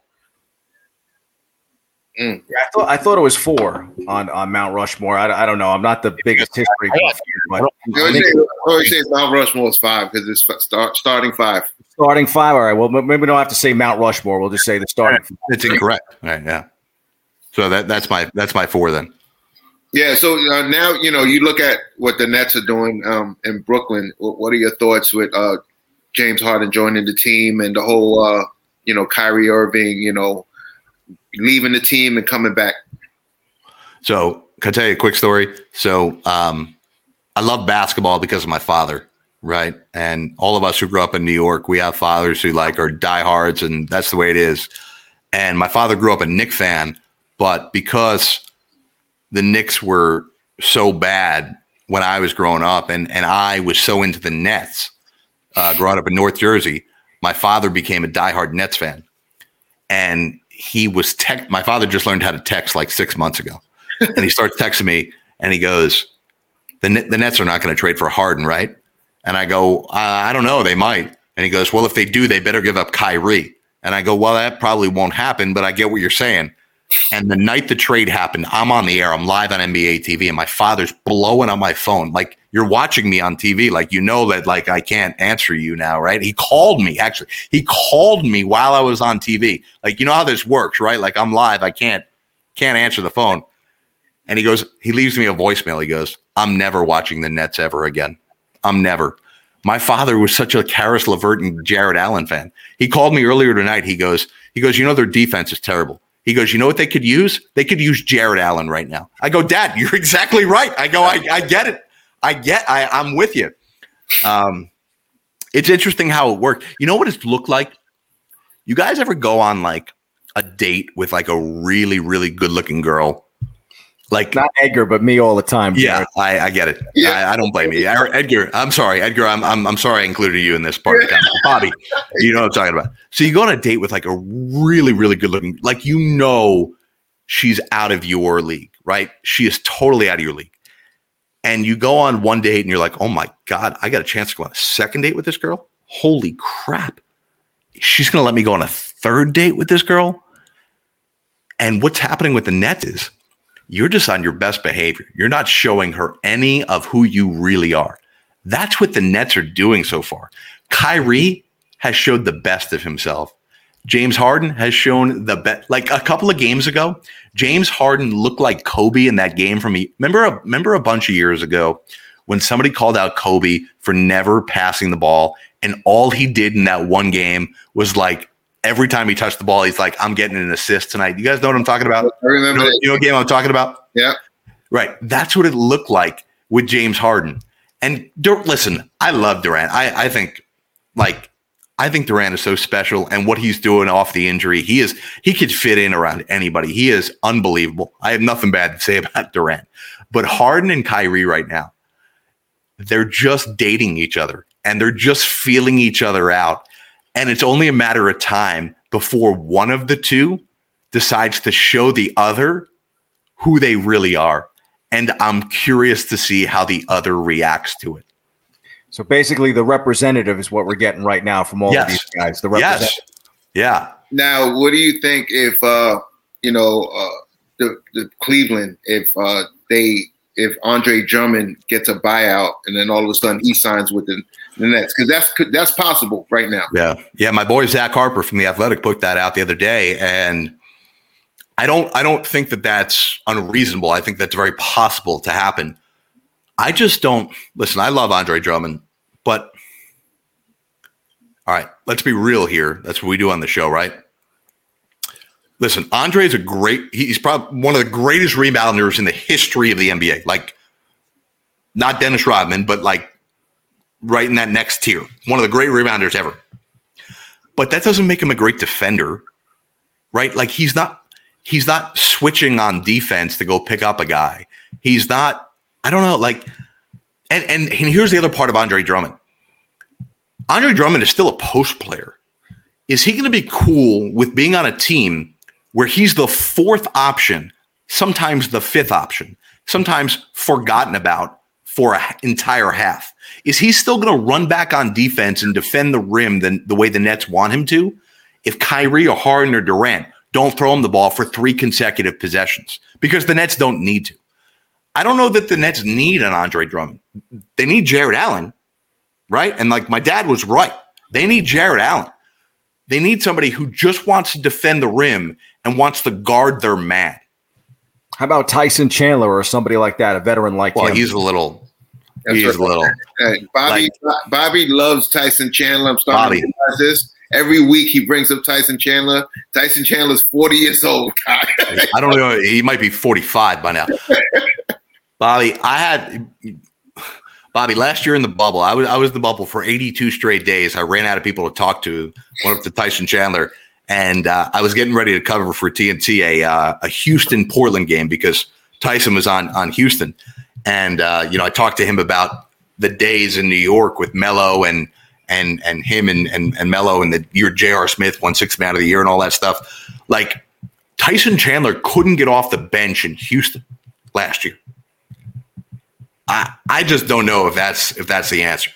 Mm. 2.20 2.42
Yeah, 2.50 2.58
I 2.58 2.70
thought 2.74 2.90
I 2.90 2.98
thought 2.98 3.18
it 3.18 3.22
was 3.22 3.36
four 3.36 3.90
on, 4.08 4.30
on 4.30 4.50
Mount 4.50 4.74
Rushmore. 4.74 5.18
I, 5.18 5.44
I 5.44 5.46
don't 5.46 5.58
know. 5.58 5.72
I'm 5.72 5.82
not 5.82 6.02
the 6.02 6.18
biggest 6.24 6.56
history 6.56 6.90
buff, 7.02 7.20
but 7.50 7.64
I 7.94 8.32
always 8.68 8.90
say 8.90 9.02
Mount 9.08 9.34
Rushmore 9.34 9.68
is 9.68 9.78
five 9.78 10.14
because 10.14 10.28
it's 10.30 10.48
start, 10.64 10.96
starting 10.96 11.34
five. 11.34 11.64
Starting 11.90 12.26
five. 12.26 12.56
All 12.56 12.62
right. 12.62 12.74
Well, 12.74 12.88
maybe 12.88 13.22
we 13.22 13.28
don't 13.28 13.38
have 13.38 13.50
to 13.50 13.56
say 13.56 13.74
Mount 13.74 14.00
Rushmore. 14.00 14.40
We'll 14.40 14.50
just 14.50 14.64
say 14.64 14.78
the 14.78 14.88
starting. 14.88 15.26
It's 15.50 15.66
incorrect. 15.66 16.16
Right. 16.24 16.42
Yeah. 16.42 16.66
So 17.52 17.68
that 17.70 17.90
that's 17.90 18.10
my 18.10 18.32
that's 18.34 18.56
my 18.56 18.66
four 18.66 18.92
then. 18.92 19.14
Yeah. 19.92 20.16
So 20.16 20.36
uh, 20.54 20.68
now 20.70 20.94
you 20.94 21.12
know 21.12 21.24
you 21.24 21.42
look 21.42 21.60
at 21.60 21.80
what 21.98 22.18
the 22.18 22.28
Nets 22.28 22.56
are 22.56 22.66
doing 22.66 23.04
um, 23.06 23.36
in 23.44 23.62
Brooklyn. 23.62 24.14
What 24.20 24.54
are 24.54 24.58
your 24.58 24.76
thoughts 24.78 25.14
with 25.14 25.34
uh, 25.34 25.58
James 26.14 26.42
Harden 26.42 26.72
joining 26.72 27.06
the 27.06 27.14
team 27.14 27.60
and 27.60 27.76
the 27.76 27.82
whole 27.82 28.24
uh, 28.24 28.46
you 28.86 28.94
know 28.94 29.06
Kyrie 29.06 29.50
Irving 29.50 30.00
you 30.00 30.14
know 30.14 30.46
leaving 31.36 31.74
the 31.74 31.80
team 31.80 32.18
and 32.18 32.28
coming 32.28 32.54
back? 32.54 32.76
So 34.02 34.44
can 34.62 34.70
I 34.70 34.72
tell 34.72 34.86
you 34.86 34.94
a 34.94 34.98
quick 34.98 35.16
story? 35.16 35.56
So 35.74 36.20
um, 36.26 36.76
I 37.36 37.42
love 37.42 37.68
basketball 37.68 38.20
because 38.20 38.44
of 38.44 38.50
my 38.50 38.60
father 38.60 39.10
right? 39.46 39.76
And 39.94 40.34
all 40.40 40.58
of 40.58 40.64
us 40.64 40.80
who 40.80 40.88
grew 40.88 41.04
up 41.04 41.14
in 41.14 41.24
New 41.24 41.32
York, 41.32 41.68
we 41.68 41.78
have 41.78 41.96
fathers 41.96 42.42
who 42.42 42.52
like 42.52 42.80
are 42.80 42.90
diehards, 42.90 43.62
and 43.62 43.88
that's 43.88 44.10
the 44.10 44.18
way 44.18 44.32
it 44.32 44.36
is. 44.36 44.68
And 45.32 45.58
my 45.58 45.68
father 45.68 45.96
grew 45.96 46.12
up 46.12 46.22
a 46.22 46.26
Knick 46.26 46.52
fan, 46.52 47.00
but 47.38 47.72
because 47.72 48.40
the 49.32 49.44
Knicks 49.44 49.84
were 49.84 50.26
so 50.60 50.92
bad 50.92 51.56
when 51.88 52.02
I 52.02 52.20
was 52.20 52.34
growing 52.34 52.64
up, 52.64 52.90
and 52.90 53.10
and 53.12 53.24
I 53.26 53.60
was 53.60 53.80
so 53.80 54.02
into 54.02 54.20
the 54.20 54.32
Nets, 54.32 54.90
uh, 55.56 55.76
growing 55.76 56.00
up 56.00 56.08
in 56.08 56.16
North 56.16 56.40
Jersey, 56.40 56.84
my 57.22 57.34
father 57.34 57.70
became 57.70 58.04
a 58.04 58.08
diehard 58.08 58.54
Nets 58.54 58.78
fan, 58.78 59.04
and 59.92 60.40
he 60.56 60.88
was 60.88 61.14
tech. 61.14 61.50
My 61.50 61.62
father 61.62 61.86
just 61.86 62.06
learned 62.06 62.24
how 62.24 62.32
to 62.32 62.40
text 62.40 62.76
like 62.76 62.90
six 62.90 63.18
months 63.18 63.40
ago, 63.40 63.62
and 64.00 64.20
he 64.20 64.30
starts 64.30 64.56
texting 64.56 64.86
me, 64.86 65.12
and 65.40 65.52
he 65.52 65.60
goes, 65.60 66.08
"the 66.82 66.90
The 67.10 67.18
Nets 67.18 67.40
are 67.40 67.46
not 67.46 67.62
going 67.62 67.76
to 67.76 67.80
trade 67.80 68.00
for 68.00 68.08
Harden, 68.08 68.46
right?" 68.46 68.76
And 69.26 69.36
I 69.36 69.46
go, 69.46 69.82
uh, 69.82 70.24
"I 70.28 70.32
don't 70.32 70.46
know, 70.46 70.64
they 70.64 70.76
might." 70.76 71.16
And 71.36 71.44
he 71.44 71.50
goes, 71.50 71.74
"Well, 71.74 71.86
if 71.86 71.94
they 71.94 72.06
do, 72.06 72.28
they 72.28 72.40
better 72.40 72.62
give 72.62 72.78
up 72.78 72.94
Kyrie." 72.94 73.54
And 73.84 73.94
I 73.94 74.02
go, 74.02 74.16
"Well, 74.16 74.34
that 74.34 74.60
probably 74.62 74.88
won't 74.88 75.14
happen, 75.14 75.54
but 75.54 75.66
I 75.66 75.72
get 75.74 75.92
what 75.92 76.02
you're 76.02 76.10
saying." 76.10 76.52
And 77.12 77.30
the 77.30 77.36
night 77.36 77.68
the 77.68 77.76
trade 77.76 78.10
happened, 78.10 78.46
I'm 78.52 78.72
on 78.72 78.86
the 78.86 79.02
air. 79.02 79.12
I'm 79.12 79.26
live 79.26 79.52
on 79.52 79.60
NBA 79.60 80.06
TV, 80.06 80.28
and 80.28 80.36
my 80.36 80.46
father's 80.46 80.94
blowing 81.06 81.50
on 81.50 81.60
my 81.60 81.74
phone. 81.74 82.12
Like 82.12 82.38
you're 82.52 82.68
watching 82.68 83.10
me 83.10 83.20
on 83.20 83.36
TV. 83.36 83.72
Like 83.72 83.92
you 83.92 84.02
know 84.02 84.30
that 84.30 84.46
like 84.46 84.70
I 84.70 84.82
can't 84.82 85.20
answer 85.20 85.54
you 85.54 85.76
now, 85.76 86.00
right? 86.00 86.22
He 86.22 86.34
called 86.34 86.82
me 86.82 87.00
actually. 87.00 87.28
He 87.50 87.64
called 87.64 88.26
me 88.26 88.44
while 88.44 88.74
I 88.74 88.82
was 88.82 89.02
on 89.02 89.20
TV. 89.20 89.64
Like 89.84 90.00
you 90.00 90.06
know 90.06 90.14
how 90.14 90.24
this 90.24 90.46
works, 90.46 90.80
right? 90.80 91.00
Like 91.00 91.18
I'm 91.18 91.34
live. 91.34 91.64
I 91.64 91.72
can't 91.72 92.06
can't 92.56 92.78
answer 92.78 93.02
the 93.02 93.10
phone. 93.10 93.44
And 94.28 94.40
he 94.40 94.46
goes, 94.46 94.66
he 94.82 94.92
leaves 94.92 95.18
me 95.18 95.26
a 95.26 95.34
voicemail. 95.34 95.82
He 95.82 95.88
goes, 95.88 96.18
I'm 96.36 96.58
never 96.58 96.84
watching 96.84 97.22
the 97.22 97.30
Nets 97.30 97.60
ever 97.60 97.86
again. 97.86 98.18
I'm 98.64 98.82
never. 98.82 99.18
My 99.64 99.80
father 99.80 100.18
was 100.18 100.36
such 100.36 100.56
a 100.56 100.64
Caris 100.64 101.08
LeVert 101.08 101.42
and 101.42 101.64
Jarrett 101.66 101.98
Allen 101.98 102.28
fan. 102.28 102.52
He 102.78 102.88
called 102.88 103.14
me 103.14 103.26
earlier 103.26 103.54
tonight. 103.54 103.84
He 103.84 103.96
goes, 103.96 104.28
he 104.54 104.62
goes, 104.62 104.78
you 104.78 104.86
know, 104.86 104.94
their 104.94 105.06
defense 105.06 105.52
is 105.52 105.60
terrible. 105.60 106.02
He 106.26 106.34
goes, 106.34 106.52
you 106.52 106.60
know 106.60 106.66
what 106.66 106.78
they 106.78 106.88
could 106.88 107.06
use? 107.06 107.40
They 107.54 107.64
could 107.64 107.80
use 107.80 108.02
Jarrett 108.02 108.40
Allen 108.40 108.68
right 108.68 108.90
now. 108.90 109.10
I 109.22 109.30
go, 109.30 109.44
Dad, 109.44 109.78
you're 109.78 109.96
exactly 109.96 110.46
right. 110.46 110.74
I 110.78 110.88
go, 110.88 111.04
I, 111.04 111.24
I 111.32 111.42
get 111.42 111.68
it. 111.68 111.82
I 112.24 112.34
get, 112.34 112.68
I, 112.68 112.88
I'm 112.88 113.16
with 113.16 113.36
you. 113.36 113.52
Um, 114.24 114.72
it's 115.54 115.70
interesting 115.70 116.10
how 116.10 116.34
it 116.34 116.40
worked. 116.40 116.66
You 116.80 116.88
know 116.88 116.96
what 116.96 117.08
it's 117.08 117.24
looked 117.24 117.48
like? 117.48 117.72
You 118.66 118.74
guys 118.74 119.00
ever 119.00 119.14
go 119.14 119.40
on 119.40 119.62
like 119.62 119.94
a 120.36 120.42
date 120.42 120.90
with 120.96 121.14
like 121.14 121.28
a 121.28 121.40
really, 121.40 122.00
really 122.00 122.32
good 122.32 122.52
looking 122.52 122.82
girl 122.82 123.25
like 124.12 124.36
not 124.36 124.50
Edgar, 124.62 124.86
but 124.86 125.02
me 125.02 125.20
all 125.20 125.36
the 125.36 125.42
time. 125.42 125.74
Yeah, 125.76 126.06
I, 126.16 126.40
I, 126.40 126.50
get 126.50 126.68
it. 126.68 126.82
Yeah. 126.94 127.12
I, 127.12 127.34
I, 127.34 127.38
don't 127.38 127.52
blame 127.52 127.74
you, 127.74 127.88
Edgar. 127.88 128.50
I'm 128.54 128.72
sorry, 128.72 129.02
Edgar. 129.02 129.26
I'm, 129.26 129.44
I'm 129.44 129.66
I'm 129.66 129.78
sorry 129.78 130.04
I 130.04 130.06
included 130.06 130.40
you 130.40 130.56
in 130.56 130.62
this 130.62 130.78
part 130.78 131.02
of 131.02 131.10
the 131.10 131.16
conversation. 131.16 131.42
Bobby, 131.44 131.72
you 132.18 132.32
know 132.34 132.42
what 132.42 132.46
I'm 132.46 132.52
talking 132.52 132.78
about. 132.78 132.94
So 133.12 133.24
you 133.24 133.34
go 133.34 133.42
on 133.42 133.50
a 133.50 133.58
date 133.58 133.78
with 133.78 133.92
like 133.92 134.06
a 134.06 134.16
really 134.16 134.94
really 134.94 135.16
good 135.16 135.32
looking, 135.32 135.58
like 135.64 135.86
you 135.86 136.00
know, 136.00 136.76
she's 137.26 137.60
out 137.72 137.92
of 137.92 138.06
your 138.06 138.42
league, 138.42 138.72
right? 138.84 139.10
She 139.24 139.48
is 139.48 139.60
totally 139.64 140.10
out 140.10 140.20
of 140.20 140.22
your 140.24 140.34
league. 140.34 140.52
And 141.44 141.66
you 141.66 141.76
go 141.76 141.98
on 141.98 142.22
one 142.22 142.42
date 142.42 142.62
and 142.62 142.70
you're 142.70 142.80
like, 142.80 143.00
oh 143.02 143.08
my 143.08 143.30
god, 143.46 143.78
I 143.82 143.90
got 143.90 144.02
a 144.02 144.06
chance 144.06 144.32
to 144.32 144.36
go 144.36 144.44
on 144.44 144.52
a 144.52 144.56
second 144.56 145.02
date 145.02 145.16
with 145.16 145.26
this 145.26 145.38
girl. 145.38 145.68
Holy 145.88 146.36
crap, 146.38 147.00
she's 147.74 148.10
gonna 148.10 148.26
let 148.26 148.34
me 148.36 148.44
go 148.44 148.54
on 148.54 148.62
a 148.62 148.68
third 148.68 149.34
date 149.34 149.54
with 149.54 149.70
this 149.70 149.84
girl. 149.84 150.24
And 151.58 151.82
what's 151.82 152.00
happening 152.00 152.34
with 152.34 152.46
the 152.46 152.52
net 152.52 152.84
is 152.84 153.10
you're 153.68 153.90
just 153.90 154.10
on 154.10 154.24
your 154.24 154.32
best 154.32 154.64
behavior. 154.64 155.06
You're 155.16 155.30
not 155.30 155.48
showing 155.48 155.94
her 155.94 156.16
any 156.24 156.64
of 156.66 156.86
who 156.86 157.04
you 157.04 157.32
really 157.32 157.74
are. 157.74 157.98
That's 158.46 158.80
what 158.80 158.94
the 158.94 159.02
Nets 159.02 159.36
are 159.38 159.44
doing 159.44 159.84
so 159.84 160.02
far. 160.02 160.30
Kyrie 160.70 161.44
has 161.80 161.96
showed 161.96 162.26
the 162.26 162.34
best 162.34 162.74
of 162.74 162.84
himself. 162.84 163.34
James 163.86 164.16
Harden 164.16 164.50
has 164.50 164.74
shown 164.74 165.26
the 165.26 165.36
best. 165.36 165.70
Like 165.70 165.92
a 165.92 166.00
couple 166.00 166.30
of 166.30 166.38
games 166.38 166.66
ago, 166.68 167.00
James 167.36 167.70
Harden 167.70 168.16
looked 168.16 168.40
like 168.40 168.64
Kobe 168.64 169.06
in 169.06 169.16
that 169.18 169.36
game 169.36 169.60
from 169.60 169.74
me. 169.74 169.92
Remember, 170.00 170.26
a, 170.26 170.40
remember 170.42 170.74
a 170.74 170.80
bunch 170.80 171.10
of 171.10 171.16
years 171.16 171.44
ago 171.44 171.82
when 172.26 172.40
somebody 172.40 172.72
called 172.72 172.98
out 172.98 173.16
Kobe 173.16 173.60
for 173.80 173.94
never 173.94 174.42
passing 174.42 174.90
the 174.90 174.98
ball, 174.98 175.36
and 175.62 175.82
all 175.86 176.10
he 176.10 176.26
did 176.26 176.56
in 176.56 176.64
that 176.64 176.88
one 176.88 177.12
game 177.12 177.54
was 177.76 177.96
like 177.96 178.30
every 178.66 178.88
time 178.88 179.08
he 179.08 179.16
touched 179.16 179.38
the 179.38 179.46
ball, 179.46 179.64
he's 179.64 179.80
like, 179.80 179.96
"I'm 180.00 180.14
getting 180.16 180.38
an 180.38 180.52
assist 180.52 180.92
tonight." 180.92 181.18
You 181.18 181.24
guys 181.24 181.42
know 181.42 181.48
what 181.48 181.56
I'm 181.56 181.64
talking 181.64 181.88
about? 181.88 182.12
I 182.24 182.26
remember. 182.26 182.64
You 182.64 182.70
know, 182.70 182.80
you 182.82 182.88
know 182.88 182.94
what 182.94 183.02
game 183.02 183.16
I'm 183.16 183.26
talking 183.26 183.52
about? 183.52 183.88
Yeah. 183.94 184.14
Right. 184.72 184.98
That's 185.02 185.36
what 185.36 185.46
it 185.46 185.54
looked 185.54 185.90
like 185.90 186.26
with 186.50 186.68
James 186.68 186.98
Harden. 186.98 187.40
And 187.82 188.10
listen, 188.18 188.90
I 189.00 189.12
love 189.12 189.44
Durant. 189.44 189.72
I, 189.72 190.06
I 190.06 190.10
think 190.10 190.46
like 190.96 191.30
I 191.78 191.90
think 191.90 192.08
Durant 192.08 192.34
is 192.34 192.42
so 192.42 192.56
special, 192.56 193.08
and 193.08 193.28
what 193.28 193.38
he's 193.38 193.60
doing 193.60 193.90
off 193.90 194.14
the 194.14 194.28
injury, 194.28 194.62
he 194.62 194.80
is 194.80 195.00
he 195.24 195.34
could 195.34 195.52
fit 195.52 195.78
in 195.78 195.94
around 195.94 196.26
anybody. 196.30 196.74
He 196.74 196.90
is 196.90 197.16
unbelievable. 197.24 197.94
I 198.02 198.12
have 198.12 198.22
nothing 198.22 198.52
bad 198.52 198.74
to 198.74 198.80
say 198.80 198.98
about 198.98 199.34
Durant, 199.34 199.68
but 200.12 200.26
Harden 200.26 200.72
and 200.72 200.86
Kyrie 200.86 201.26
right 201.26 201.48
now, 201.48 201.74
they're 202.78 203.06
just 203.06 203.56
dating 203.58 203.98
each 203.98 204.18
other 204.18 204.46
and 204.64 204.82
they're 204.82 204.92
just 204.92 205.28
feeling 205.28 205.78
each 205.78 206.02
other 206.02 206.32
out, 206.32 206.68
and 207.16 207.30
it's 207.30 207.44
only 207.44 207.68
a 207.68 207.74
matter 207.74 208.08
of 208.10 208.20
time 208.20 208.76
before 208.92 209.34
one 209.34 209.72
of 209.72 209.88
the 209.88 209.96
two 209.96 210.40
decides 210.92 211.40
to 211.42 211.52
show 211.52 211.92
the 211.92 212.14
other 212.18 212.68
who 213.36 213.60
they 213.60 213.76
really 213.76 214.16
are. 214.16 214.50
And 214.92 215.12
I'm 215.20 215.44
curious 215.50 216.06
to 216.06 216.18
see 216.18 216.46
how 216.46 216.64
the 216.64 216.86
other 216.88 217.20
reacts 217.20 217.76
to 217.82 217.98
it. 217.98 218.06
So 218.92 219.04
basically, 219.04 219.52
the 219.52 219.64
representative 219.64 220.40
is 220.40 220.52
what 220.52 220.66
we're 220.66 220.76
getting 220.76 221.04
right 221.04 221.24
now 221.24 221.44
from 221.44 221.62
all 221.62 221.74
Yes. 221.74 221.84
of 221.84 221.90
these 221.90 222.06
guys. 222.18 222.42
The 222.42 222.50
representative. 222.50 222.90
Yes. 222.94 223.00
Yeah. 223.54 223.92
Now, 224.12 224.58
what 224.58 224.72
do 224.72 224.78
you 224.78 225.02
think 225.02 225.28
if 225.32 225.62
uh, 225.62 226.00
you 226.44 226.52
know 226.52 226.84
uh, 226.84 227.10
the 227.60 227.82
the 227.94 228.10
Cleveland 228.22 228.78
if 228.86 229.12
uh, 229.18 229.44
they 229.70 230.04
if 230.38 230.56
Andre 230.64 231.02
Drummond 231.06 231.58
gets 231.68 231.90
a 231.90 231.96
buyout 231.96 232.54
and 232.68 232.76
then 232.76 232.90
all 232.90 233.04
of 233.04 233.10
a 233.10 233.14
sudden 233.14 233.40
he 233.42 233.54
signs 233.54 233.92
with 233.92 234.06
the, 234.06 234.22
the 234.58 234.68
Nets 234.68 234.94
because 234.96 235.10
that's 235.10 235.52
that's 235.52 235.72
possible 235.72 236.28
right 236.30 236.50
now. 236.50 236.66
Yeah. 236.74 236.96
Yeah. 237.18 237.32
My 237.32 237.44
boy 237.44 237.66
Zach 237.66 237.92
Harper 237.92 238.24
from 238.24 238.38
the 238.38 238.48
Athletic 238.48 238.84
put 238.84 239.02
that 239.02 239.18
out 239.18 239.36
the 239.36 239.42
other 239.42 239.56
day. 239.56 239.98
And 240.00 240.56
I 241.58 241.66
don't 241.66 241.94
I 241.96 242.04
don't 242.04 242.26
think 242.26 242.50
that 242.50 242.64
that's 242.64 243.20
unreasonable. 243.28 243.92
I 243.92 244.02
think 244.02 244.18
that's 244.18 244.36
very 244.36 244.54
possible 244.54 245.20
to 245.22 245.32
happen. 245.32 245.78
I 246.58 246.72
just 246.72 247.02
don't 247.02 247.32
listen, 247.56 247.82
I 247.82 247.90
love 247.90 248.12
Andre 248.12 248.40
Drummond, 248.40 248.82
but 249.24 249.52
all 251.48 251.54
right, 251.54 251.70
let's 251.86 252.02
be 252.02 252.14
real 252.14 252.46
here. 252.46 252.82
That's 252.84 253.04
what 253.04 253.10
we 253.10 253.18
do 253.18 253.30
on 253.30 253.40
the 253.40 253.48
show, 253.48 253.70
right? 253.70 253.94
Listen, 255.60 255.88
Andre 255.92 256.26
is 256.26 256.34
a 256.34 256.40
great, 256.40 256.84
he's 256.92 257.20
probably 257.20 257.62
one 257.62 257.76
of 257.76 257.84
the 257.84 257.90
greatest 257.90 258.36
rebounders 258.36 259.00
in 259.00 259.06
the 259.06 259.12
history 259.12 259.72
of 259.72 259.78
the 259.78 259.90
NBA. 259.90 260.26
Like, 260.26 260.56
not 261.76 262.00
Dennis 262.00 262.26
Rodman, 262.26 262.66
but 262.66 262.82
like 262.82 263.10
right 264.06 264.28
in 264.28 264.36
that 264.36 264.50
next 264.50 264.84
tier. 264.84 265.02
One 265.28 265.40
of 265.40 265.44
the 265.44 265.50
great 265.50 265.70
rebounders 265.70 266.16
ever. 266.16 266.38
But 267.56 267.72
that 267.72 267.84
doesn't 267.84 268.08
make 268.08 268.22
him 268.22 268.32
a 268.32 268.36
great 268.36 268.60
defender, 268.60 269.24
right? 270.12 270.36
Like 270.36 270.50
he's 270.50 270.76
not 270.76 271.02
he's 271.44 271.68
not 271.68 271.98
switching 271.98 272.60
on 272.60 272.84
defense 272.84 273.38
to 273.38 273.46
go 273.46 273.60
pick 273.60 273.82
up 273.82 274.00
a 274.00 274.06
guy. 274.06 274.48
He's 274.82 275.10
not 275.10 275.50
I 275.84 275.90
don't 275.90 276.04
know 276.04 276.18
like 276.18 276.48
and 277.30 277.44
and, 277.46 277.70
and 277.70 277.90
here's 277.90 278.12
the 278.12 278.18
other 278.18 278.30
part 278.30 278.50
of 278.50 278.56
Andre 278.56 278.84
Drummond. 278.84 279.16
Andre 280.50 280.74
Drummond 280.74 281.04
is 281.04 281.10
still 281.10 281.30
a 281.30 281.38
post 281.38 281.80
player. 281.80 282.16
Is 282.88 283.04
he 283.04 283.14
going 283.14 283.24
to 283.24 283.30
be 283.32 283.48
cool 283.52 284.12
with 284.14 284.36
being 284.36 284.54
on 284.54 284.66
a 284.66 284.76
team 284.76 285.34
where 285.72 285.88
he's 285.88 286.14
the 286.14 286.28
fourth 286.28 286.88
option, 286.94 287.52
sometimes 287.88 288.50
the 288.50 288.62
fifth 288.62 288.92
option, 288.92 289.36
sometimes 289.66 290.28
forgotten 290.34 290.94
about 290.94 291.42
for 291.76 291.94
an 291.94 292.16
entire 292.24 292.72
half? 292.72 293.14
Is 293.44 293.60
he 293.60 293.74
still 293.74 294.00
going 294.00 294.18
to 294.18 294.26
run 294.26 294.48
back 294.48 294.74
on 294.74 294.94
defense 294.94 295.44
and 295.44 295.54
defend 295.54 295.94
the 295.94 296.00
rim 296.00 296.40
the, 296.40 296.64
the 296.66 296.76
way 296.76 296.88
the 296.88 297.00
Nets 297.00 297.28
want 297.28 297.54
him 297.54 297.66
to? 297.66 297.96
If 298.46 298.60
Kyrie 298.60 299.08
or 299.08 299.18
Harden 299.18 299.54
or 299.54 299.62
Durant 299.62 300.08
don't 300.32 300.58
throw 300.58 300.74
him 300.74 300.84
the 300.84 300.90
ball 300.90 301.10
for 301.10 301.26
three 301.26 301.54
consecutive 301.54 302.20
possessions 302.20 302.80
because 303.02 303.26
the 303.26 303.36
Nets 303.36 303.58
don't 303.58 303.82
need 303.82 304.06
to. 304.06 304.16
I 304.96 305.04
don't 305.04 305.18
know 305.18 305.30
that 305.30 305.50
the 305.50 305.58
Nets 305.58 305.84
need 305.84 306.22
an 306.22 306.32
Andre 306.32 306.66
Drummond. 306.66 307.02
They 307.58 307.66
need 307.66 307.86
Jarrett 307.86 308.18
Allen, 308.18 308.54
right? 309.30 309.54
And 309.60 309.70
like 309.70 309.90
my 309.90 310.00
dad 310.00 310.28
was 310.28 310.46
right. 310.46 310.74
They 311.12 311.28
need 311.28 311.46
Jarrett 311.46 311.82
Allen. 311.82 312.12
They 312.88 313.00
need 313.00 313.22
somebody 313.22 313.50
who 313.50 313.68
just 313.68 314.08
wants 314.08 314.32
to 314.32 314.42
defend 314.42 314.82
the 314.82 314.88
rim 314.88 315.38
and 315.66 315.78
wants 315.78 316.04
to 316.04 316.12
guard 316.12 316.62
their 316.62 316.78
man. 316.78 317.20
How 318.18 318.26
about 318.26 318.48
Tyson 318.48 318.90
Chandler 318.90 319.30
or 319.30 319.44
somebody 319.44 319.78
like 319.78 319.98
that, 319.98 320.16
a 320.16 320.20
veteran 320.20 320.56
like 320.56 320.76
Well, 320.76 320.88
him? 320.88 320.96
he's 320.96 321.12
a 321.12 321.18
little, 321.18 321.68
That's 322.26 322.38
he's 322.38 322.56
a 322.56 322.62
little. 322.64 322.88
Hey, 323.20 323.46
Bobby 323.54 323.90
Bobby 324.30 324.68
loves 324.68 325.10
Tyson 325.10 325.52
Chandler. 325.52 325.90
I'm 325.92 326.00
starting 326.00 326.24
Bobby. 326.24 326.42
to 326.42 326.48
realize 326.70 326.80
this. 326.80 327.12
Every 327.34 327.66
week 327.66 327.90
he 327.90 328.06
brings 328.06 328.32
up 328.32 328.44
Tyson 328.44 328.78
Chandler. 328.78 329.26
Tyson 329.54 329.84
Chandler's 329.84 330.24
40 330.24 330.56
years 330.56 330.84
old. 330.84 331.12
I 331.28 332.00
don't 332.00 332.16
know. 332.16 332.40
He 332.40 332.62
might 332.62 332.80
be 332.80 332.90
45 332.90 333.62
by 333.62 333.72
now. 333.74 333.88
Bobby, 335.20 335.58
I 335.62 335.78
had 335.78 336.28
Bobby 337.54 337.74
last 337.76 338.06
year 338.06 338.16
in 338.16 338.22
the 338.22 338.28
bubble. 338.28 338.60
I 338.62 338.74
was 338.74 338.88
I 338.88 338.98
was 338.98 339.10
in 339.10 339.14
the 339.16 339.20
bubble 339.20 339.46
for 339.46 339.64
82 339.64 340.12
straight 340.12 340.46
days. 340.46 340.76
I 340.76 340.82
ran 340.82 341.06
out 341.06 341.18
of 341.18 341.24
people 341.24 341.50
to 341.50 341.54
talk 341.56 341.82
to. 341.84 342.14
Went 342.44 342.58
up 342.60 342.64
to 342.64 342.72
Tyson 342.72 343.08
Chandler, 343.08 343.52
and 343.88 344.28
uh, 344.28 344.50
I 344.54 344.62
was 344.62 344.74
getting 344.74 344.94
ready 344.94 345.14
to 345.14 345.22
cover 345.22 345.54
for 345.54 345.70
TNT 345.70 346.20
a 346.20 346.44
uh, 346.44 346.78
a 346.82 346.88
Houston 346.88 347.48
Portland 347.48 347.88
game 347.88 348.08
because 348.08 348.46
Tyson 348.80 349.14
was 349.14 349.28
on 349.28 349.50
on 349.50 349.72
Houston, 349.72 350.14
and 350.66 351.02
uh, 351.02 351.28
you 351.30 351.38
know 351.38 351.46
I 351.46 351.50
talked 351.50 351.78
to 351.78 351.86
him 351.86 352.00
about 352.00 352.50
the 352.80 352.90
days 352.90 353.38
in 353.38 353.48
New 353.48 353.56
York 353.56 354.00
with 354.00 354.14
Melo 354.14 354.64
and 354.64 354.88
and 355.30 355.62
and 355.66 355.86
him 355.86 356.10
and 356.10 356.28
and, 356.28 356.56
and 356.58 356.72
Melo 356.72 357.02
and 357.02 357.14
the 357.14 357.26
year 357.32 357.50
J.R. 357.50 357.88
Smith 357.88 358.22
won 358.22 358.36
six 358.36 358.58
man 358.58 358.76
of 358.76 358.82
the 358.82 358.88
year 358.88 359.00
and 359.00 359.10
all 359.10 359.20
that 359.20 359.34
stuff. 359.34 359.92
Like 360.08 360.44
Tyson 360.98 361.38
Chandler 361.38 361.80
couldn't 361.84 362.16
get 362.16 362.28
off 362.28 362.52
the 362.52 362.58
bench 362.58 363.06
in 363.06 363.16
Houston 363.16 363.64
last 364.14 364.44
year. 364.44 364.58
I 366.28 366.54
I 366.70 366.84
just 366.84 367.08
don't 367.08 367.26
know 367.26 367.48
if 367.48 367.56
that's 367.56 367.96
if 367.98 368.08
that's 368.08 368.30
the 368.30 368.44
answer. 368.44 368.72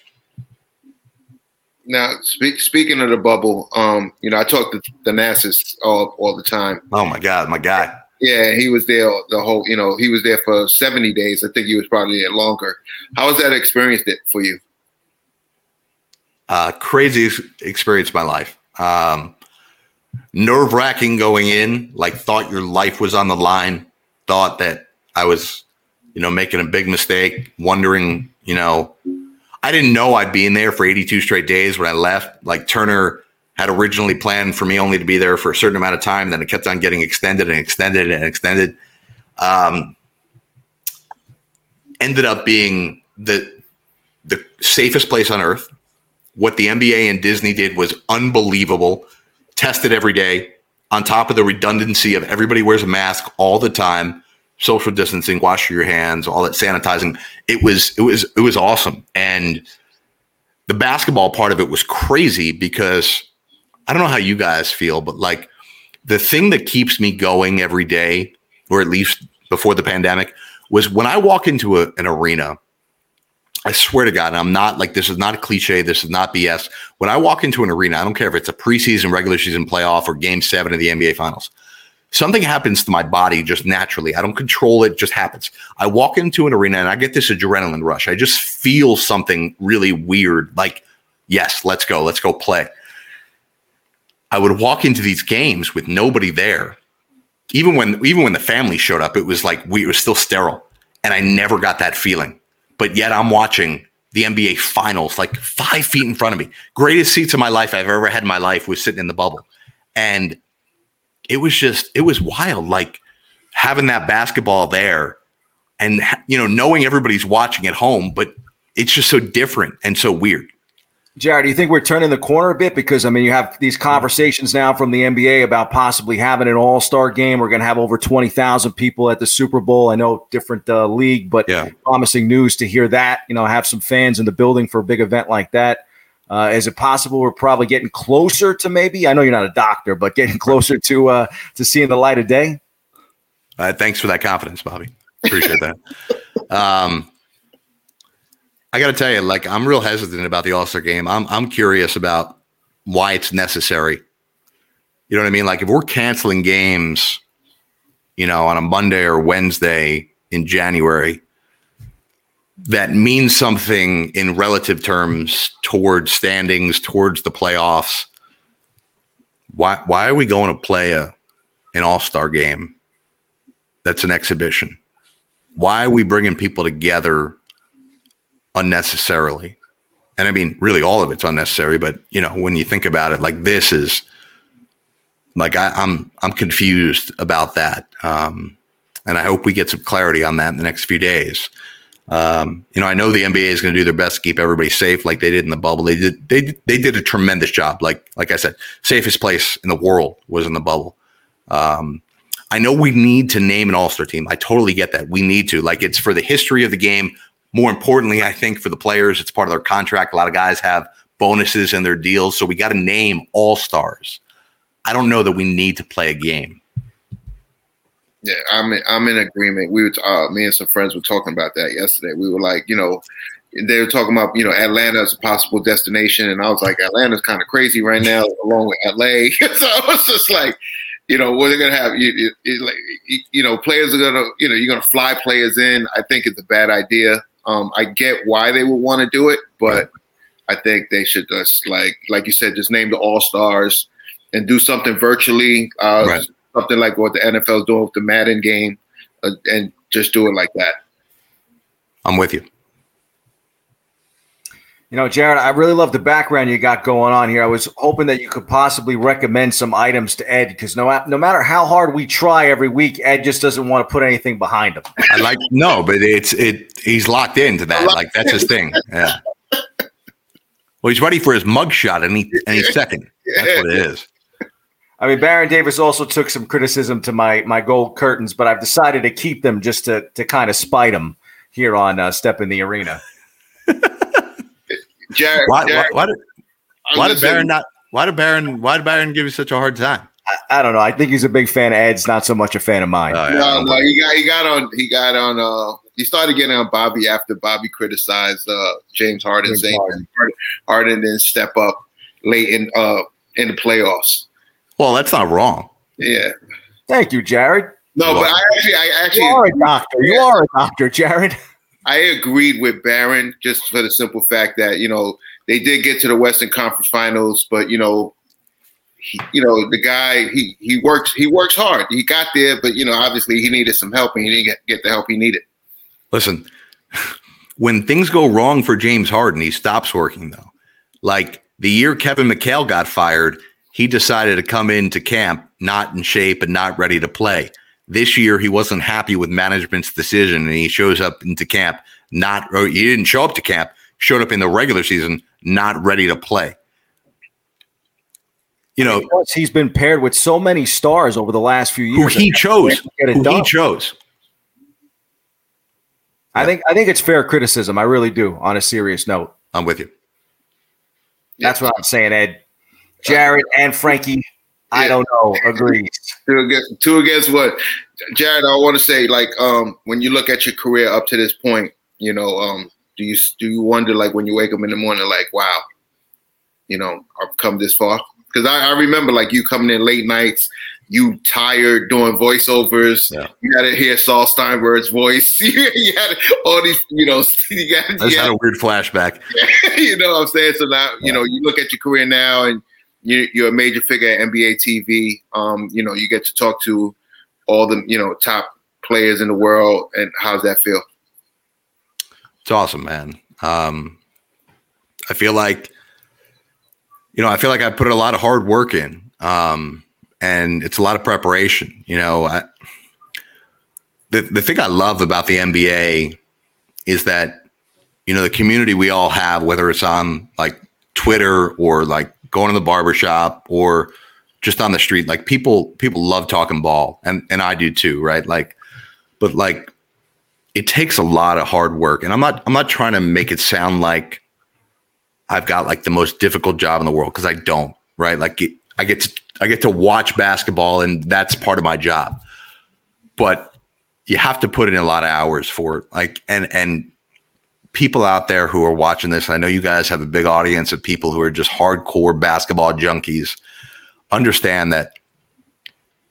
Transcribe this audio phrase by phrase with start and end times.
[1.89, 6.15] Now, speak, speaking of the bubble, um, you know, I talk to the Nassus all,
[6.19, 6.82] all the time.
[6.91, 7.99] Oh my God, my guy.
[8.21, 11.43] Yeah, he was there the whole, you know, he was there for 70 days.
[11.43, 12.78] I think he was probably there longer.
[13.15, 14.60] How was that experience it for you?
[16.47, 17.28] Uh, crazy
[17.62, 18.60] experience my life.
[18.78, 19.36] Um,
[20.32, 23.88] Nerve wracking going in, like thought your life was on the line,
[24.28, 25.63] thought that I was,
[26.13, 28.93] you know, making a big mistake, wondering, you know,
[29.62, 32.43] I didn't know I'd be in there for 82 straight days when I left.
[32.45, 33.22] Like Turner
[33.56, 36.30] had originally planned for me only to be there for a certain amount of time.
[36.30, 38.78] Then it kept on getting extended and extended and extended.
[39.38, 39.95] Um,
[42.00, 43.62] ended up being the
[44.26, 45.67] the safest place on earth.
[46.36, 49.06] What the NBA and Disney did was unbelievable.
[49.56, 50.54] Tested every day,
[50.91, 54.24] on top of the redundancy of everybody wears a mask all the time,
[54.60, 57.17] social distancing, wash your hands, all that sanitizing.
[57.48, 59.06] It was it was it was awesome.
[59.15, 59.65] And
[60.67, 63.24] the basketball part of it was crazy because
[63.88, 65.50] I don't know how you guys feel, but like
[66.06, 68.34] the thing that keeps me going every day,
[68.69, 70.34] or at least before the pandemic,
[70.69, 72.56] was when I walk into a, an arena.
[73.65, 75.82] I swear to God, and I'm not like this is not a cliche.
[75.82, 76.69] This is not BS.
[77.00, 79.65] When I walk into an arena, I don't care if it's a preseason, regular season
[79.65, 81.52] playoff, or game seven of the NBA finals.
[82.12, 84.15] Something happens to my body just naturally.
[84.15, 85.52] I don't control it, it just happens.
[85.78, 88.08] I walk into an arena and I get this adrenaline rush.
[88.08, 90.84] I just feel something really weird like,
[91.28, 92.67] yes, let's go, let's go play.
[94.32, 96.78] I would walk into these games with nobody there.
[97.52, 100.15] Even when even when the family showed up, it was like we it was still
[100.15, 100.63] sterile.
[101.04, 102.39] And I never got that feeling.
[102.78, 106.50] But yet I'm watching the NBA finals like five feet in front of me.
[106.74, 109.13] Greatest seats of my life I've ever had in my life was sitting in the
[109.13, 109.45] bubble.
[109.95, 110.38] And
[111.30, 112.68] it was just, it was wild.
[112.68, 113.00] Like
[113.54, 115.18] having that basketball there
[115.80, 118.34] and, you know, knowing everybody's watching at home, but
[118.76, 120.48] it's just so different and so weird.
[121.18, 122.74] Jared, do you think we're turning the corner a bit?
[122.74, 126.54] Because I mean, you have these conversations now from the NBA about possibly having an
[126.54, 127.39] All Star game.
[127.39, 129.89] We're going to have over twenty thousand people at the Super Bowl.
[129.89, 131.70] I know different uh, league, but yeah.
[131.84, 133.22] promising news to hear that.
[133.28, 135.88] You know, have some fans in the building for a big event like that.
[136.30, 139.08] Uh, is it possible we're probably getting closer to maybe?
[139.08, 142.20] I know you're not a doctor, but getting closer to uh, to seeing the light
[142.20, 142.62] of day.
[143.58, 144.89] Uh, thanks for that confidence, Bobby.
[145.26, 145.76] Appreciate that.
[146.52, 147.12] Um,
[148.74, 151.08] I got to tell you, like I'm real hesitant about the All Star game.
[151.08, 152.39] I'm I'm curious about
[152.86, 154.00] why it's necessary.
[155.10, 155.46] You know what I mean?
[155.46, 157.20] Like if we're canceling games,
[158.18, 161.22] you know, on a Monday or Wednesday in January,
[162.67, 168.06] that means something in relative terms towards standings, towards the playoffs.
[169.56, 171.13] Why why are we going to play a
[171.74, 172.76] an All Star game?
[173.84, 174.78] That's an exhibition.
[175.56, 177.36] Why are we bringing people together
[178.56, 179.58] unnecessarily.
[180.17, 181.78] And I mean, really, all of it's unnecessary.
[181.78, 184.04] But you know, when you think about it, like this is
[185.36, 188.58] like I, am I'm, I'm confused about that, um,
[189.06, 191.50] and I hope we get some clarity on that in the next few days.
[192.10, 194.39] Um, you know, I know the NBA is going to do their best to keep
[194.39, 195.84] everybody safe, like they did in the bubble.
[195.84, 197.82] They did they they did a tremendous job.
[197.82, 200.95] Like like I said, safest place in the world was in the bubble.
[201.50, 202.02] Um,
[202.52, 204.28] I know we need to name an All Star team.
[204.28, 205.10] I totally get that.
[205.10, 205.62] We need to.
[205.62, 207.15] Like it's for the history of the game.
[207.54, 210.13] More importantly, I think for the players, it's part of their contract.
[210.13, 210.88] A lot of guys have
[211.19, 212.38] bonuses in their deals.
[212.38, 214.19] So we got to name all stars.
[214.86, 216.59] I don't know that we need to play a game.
[218.21, 219.71] Yeah, I'm in, I'm in agreement.
[219.71, 222.13] We were uh, me and some friends were talking about that yesterday.
[222.13, 223.01] We were like, you know,
[223.67, 226.77] they were talking about you know Atlanta as a possible destination, and I was like,
[226.82, 229.29] Atlanta's kind of crazy right now, along with LA.
[229.55, 230.58] so I was just like,
[231.08, 234.55] you know, what they're gonna have, you, you, you know, players are gonna, you know,
[234.55, 235.88] you're gonna fly players in.
[235.95, 237.23] I think it's a bad idea.
[237.45, 239.91] Um, I get why they would want to do it, but
[240.49, 243.88] I think they should just like like you said, just name the all stars
[244.34, 246.27] and do something virtually, uh, right.
[246.60, 248.78] Something like what the NFL is doing with the Madden game,
[249.24, 250.76] uh, and just do it like that.
[252.06, 252.45] I'm with you.
[254.91, 257.43] You know, Jared, I really love the background you got going on here.
[257.43, 261.15] I was hoping that you could possibly recommend some items to Ed because no, no
[261.15, 264.78] matter how hard we try every week, Ed just doesn't want to put anything behind
[264.78, 264.84] him.
[265.12, 266.74] I like no, but it's it.
[266.84, 267.86] He's locked into that.
[267.86, 268.74] Like that's his thing.
[268.91, 269.17] Yeah.
[270.82, 273.08] Well, he's ready for his mugshot any any second.
[273.36, 274.08] That's what it is.
[275.02, 278.60] I mean, Baron Davis also took some criticism to my my gold curtains, but I've
[278.60, 281.16] decided to keep them just to to kind of spite him
[281.52, 283.02] here on uh, Step in the Arena.
[285.12, 286.16] Jared, why, Jared, why, why, did,
[286.96, 287.66] why did Baron not?
[287.92, 288.62] Why did Baron?
[288.62, 290.08] Why did Baron give you such a hard time?
[290.28, 290.80] I, I, don't know.
[290.80, 293.16] I think he's a big fan of Ed's, not so much a fan of mine.
[293.16, 293.40] Oh, yeah.
[293.40, 296.70] No, no, he got he got on he got on uh he started getting on
[296.72, 300.36] Bobby after Bobby criticized uh James Harden James saying Harden.
[300.68, 301.80] Harden didn't step up
[302.24, 303.02] late in uh
[303.36, 304.26] in the playoffs.
[304.80, 305.70] Well, that's not wrong.
[305.98, 306.32] Yeah.
[306.88, 307.72] Thank you, Jared.
[307.96, 310.04] No, but I actually I actually You are a doctor.
[310.04, 311.38] You are a doctor, Jared.
[311.86, 316.00] I agreed with Baron just for the simple fact that you know they did get
[316.02, 318.13] to the Western Conference Finals, but you know,
[318.98, 321.88] he, you know the guy he he works he works hard.
[321.89, 324.58] He got there, but you know obviously he needed some help and he didn't get,
[324.68, 325.42] get the help he needed.
[326.12, 326.46] Listen,
[327.58, 330.52] when things go wrong for James Harden, he stops working though.
[331.02, 333.39] Like the year Kevin McHale got fired,
[333.80, 337.50] he decided to come into camp not in shape and not ready to play.
[337.88, 341.80] This year, he wasn't happy with management's decision, and he shows up into camp
[342.12, 342.54] not.
[342.54, 343.72] Or he didn't show up to camp.
[343.98, 346.58] Showed up in the regular season not ready to play.
[348.76, 352.13] You know, because he's been paired with so many stars over the last few years.
[352.13, 352.80] Who he chose.
[352.80, 353.34] Who done.
[353.34, 353.94] he chose.
[356.36, 357.78] I think I think it's fair criticism.
[357.78, 358.36] I really do.
[358.42, 359.89] On a serious note, I'm with you.
[361.39, 362.44] That's what I'm saying, Ed.
[363.04, 364.24] Jared and Frankie
[364.72, 365.36] I don't know.
[365.46, 365.90] Agrees.
[366.28, 367.58] Two against, two against what?
[368.16, 371.18] Jared, I want to say, like, um, when you look at your career up to
[371.18, 374.60] this point, you know, um, do you do you wonder, like, when you wake up
[374.64, 375.62] in the morning, like, wow,
[376.68, 378.00] you know, I've come this far?
[378.32, 380.48] Because I, I, remember, like, you coming in late nights,
[380.88, 383.12] you tired doing voiceovers.
[383.12, 383.28] Yeah.
[383.42, 385.40] You got to hear Saul Steinberg's voice.
[385.42, 387.86] you had all these, you know, you got.
[387.98, 389.20] That's had a weird flashback.
[389.78, 390.54] you know what I'm saying?
[390.58, 392.62] So now, you know, you look at your career now and
[393.10, 395.22] you, you're a major figure at NBA TV.
[395.34, 396.95] Um, you know, you get to talk to
[397.48, 398.52] all the you know top
[398.86, 400.82] players in the world, and how's that feel?
[402.41, 403.19] It's awesome, man.
[403.41, 403.98] Um,
[405.10, 405.72] I feel like,
[407.13, 409.84] you know, I feel like I put a lot of hard work in, um,
[410.22, 411.84] and it's a lot of preparation.
[411.88, 412.43] You know, I,
[414.12, 416.15] the the thing I love about the NBA
[416.86, 417.45] is that
[418.06, 420.62] you know the community we all have, whether it's on like
[420.93, 423.92] Twitter or like going to the barbershop or
[424.42, 428.02] just on the street, like people people love talking ball, and and I do too,
[428.02, 428.26] right?
[428.26, 428.56] Like,
[429.20, 429.72] but like
[430.56, 433.32] it takes a lot of hard work, and I'm not I'm not trying to make
[433.32, 434.22] it sound like
[435.30, 438.18] I've got like the most difficult job in the world because I don't, right?
[438.18, 438.42] Like
[438.78, 442.20] I get to I get to watch basketball, and that's part of my job,
[443.15, 443.54] but
[444.06, 446.92] you have to put in a lot of hours for it, like and and
[447.73, 450.71] people out there who are watching this, I know you guys have a big audience
[450.71, 453.39] of people who are just hardcore basketball junkies.
[454.12, 454.93] Understand that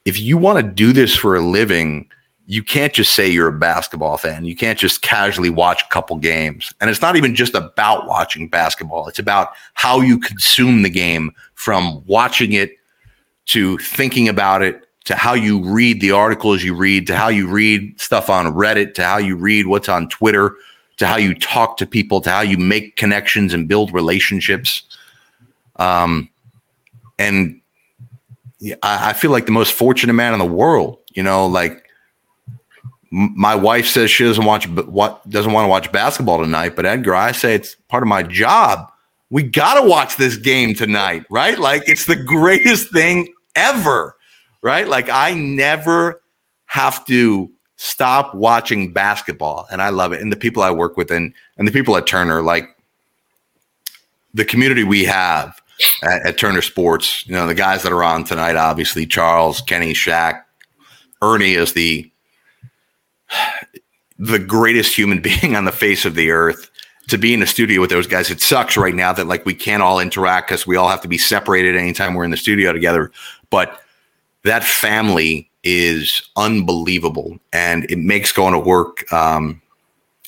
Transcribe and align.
if 0.04 0.18
you 0.18 0.38
want 0.38 0.64
to 0.64 0.72
do 0.72 0.92
this 0.92 1.14
for 1.14 1.36
a 1.36 1.40
living, 1.40 2.08
you 2.46 2.62
can't 2.62 2.94
just 2.94 3.12
say 3.14 3.28
you're 3.28 3.48
a 3.48 3.58
basketball 3.58 4.16
fan. 4.16 4.46
You 4.46 4.56
can't 4.56 4.78
just 4.78 5.02
casually 5.02 5.50
watch 5.50 5.82
a 5.82 5.88
couple 5.88 6.16
games. 6.16 6.72
And 6.80 6.88
it's 6.88 7.02
not 7.02 7.16
even 7.16 7.34
just 7.34 7.54
about 7.54 8.06
watching 8.06 8.48
basketball, 8.48 9.08
it's 9.08 9.18
about 9.18 9.50
how 9.74 10.00
you 10.00 10.18
consume 10.18 10.82
the 10.82 10.90
game 10.90 11.32
from 11.54 12.02
watching 12.06 12.52
it 12.52 12.72
to 13.46 13.76
thinking 13.78 14.28
about 14.28 14.62
it 14.62 14.86
to 15.04 15.14
how 15.14 15.34
you 15.34 15.62
read 15.62 16.00
the 16.00 16.10
articles 16.10 16.62
you 16.62 16.74
read 16.74 17.06
to 17.06 17.16
how 17.16 17.28
you 17.28 17.48
read 17.48 17.98
stuff 17.98 18.28
on 18.28 18.52
Reddit 18.52 18.94
to 18.94 19.04
how 19.04 19.16
you 19.16 19.36
read 19.36 19.66
what's 19.66 19.88
on 19.88 20.08
Twitter 20.08 20.54
to 20.98 21.06
how 21.06 21.16
you 21.16 21.34
talk 21.34 21.76
to 21.78 21.86
people, 21.86 22.20
to 22.20 22.30
how 22.30 22.40
you 22.40 22.58
make 22.58 22.96
connections 22.96 23.54
and 23.54 23.68
build 23.68 23.92
relationships. 23.92 24.82
Um, 25.76 26.28
and 27.18 27.60
I, 28.82 29.10
I 29.10 29.12
feel 29.12 29.30
like 29.30 29.46
the 29.46 29.52
most 29.52 29.72
fortunate 29.72 30.12
man 30.12 30.32
in 30.32 30.38
the 30.38 30.44
world. 30.44 30.98
You 31.14 31.22
know, 31.22 31.46
like 31.46 31.84
my 33.10 33.54
wife 33.54 33.86
says 33.86 34.10
she 34.10 34.24
doesn't 34.24 34.44
watch 34.44 34.68
what 34.68 35.28
doesn't 35.30 35.52
want 35.52 35.64
to 35.64 35.68
watch 35.68 35.90
basketball 35.92 36.38
tonight, 36.38 36.76
but 36.76 36.84
Edgar, 36.84 37.14
I 37.14 37.32
say 37.32 37.54
it's 37.54 37.74
part 37.88 38.02
of 38.02 38.08
my 38.08 38.22
job. 38.22 38.90
We 39.30 39.42
got 39.42 39.80
to 39.80 39.88
watch 39.88 40.16
this 40.16 40.36
game 40.36 40.74
tonight, 40.74 41.24
right? 41.30 41.58
Like 41.58 41.82
it's 41.86 42.06
the 42.06 42.16
greatest 42.16 42.92
thing 42.92 43.32
ever, 43.54 44.16
right? 44.62 44.88
Like 44.88 45.08
I 45.10 45.34
never 45.34 46.22
have 46.66 47.04
to 47.06 47.50
stop 47.78 48.34
watching 48.34 48.92
basketball 48.92 49.66
and 49.70 49.80
I 49.80 49.88
love 49.88 50.12
it. 50.12 50.20
And 50.20 50.30
the 50.32 50.36
people 50.36 50.62
I 50.62 50.70
work 50.70 50.96
with 50.96 51.10
and 51.10 51.32
and 51.56 51.66
the 51.66 51.72
people 51.72 51.96
at 51.96 52.06
Turner, 52.06 52.42
like 52.42 52.76
the 54.34 54.44
community 54.44 54.84
we 54.84 55.04
have 55.04 55.60
at, 56.02 56.26
at, 56.26 56.38
Turner 56.38 56.60
Sports, 56.60 57.26
you 57.26 57.32
know, 57.32 57.46
the 57.46 57.54
guys 57.54 57.84
that 57.84 57.92
are 57.92 58.02
on 58.02 58.24
tonight, 58.24 58.56
obviously 58.56 59.06
Charles, 59.06 59.62
Kenny, 59.62 59.94
Shaq, 59.94 60.42
Ernie 61.22 61.54
is 61.54 61.72
the 61.72 62.10
the 64.18 64.40
greatest 64.40 64.96
human 64.96 65.20
being 65.22 65.56
on 65.56 65.64
the 65.64 65.72
face 65.72 66.04
of 66.04 66.14
the 66.14 66.30
earth. 66.30 66.70
To 67.08 67.16
be 67.16 67.32
in 67.32 67.40
the 67.40 67.46
studio 67.46 67.80
with 67.80 67.88
those 67.88 68.06
guys, 68.06 68.30
it 68.30 68.42
sucks 68.42 68.76
right 68.76 68.94
now 68.94 69.14
that 69.14 69.26
like 69.26 69.46
we 69.46 69.54
can't 69.54 69.82
all 69.82 69.98
interact 69.98 70.48
because 70.48 70.66
we 70.66 70.76
all 70.76 70.90
have 70.90 71.00
to 71.00 71.08
be 71.08 71.16
separated 71.16 71.74
anytime 71.74 72.12
we're 72.12 72.24
in 72.24 72.30
the 72.30 72.36
studio 72.36 72.70
together. 72.70 73.10
But 73.48 73.80
that 74.42 74.62
family 74.62 75.47
is 75.64 76.22
unbelievable, 76.36 77.38
and 77.52 77.84
it 77.90 77.98
makes 77.98 78.32
going 78.32 78.52
to 78.52 78.58
work 78.58 79.10
um, 79.12 79.60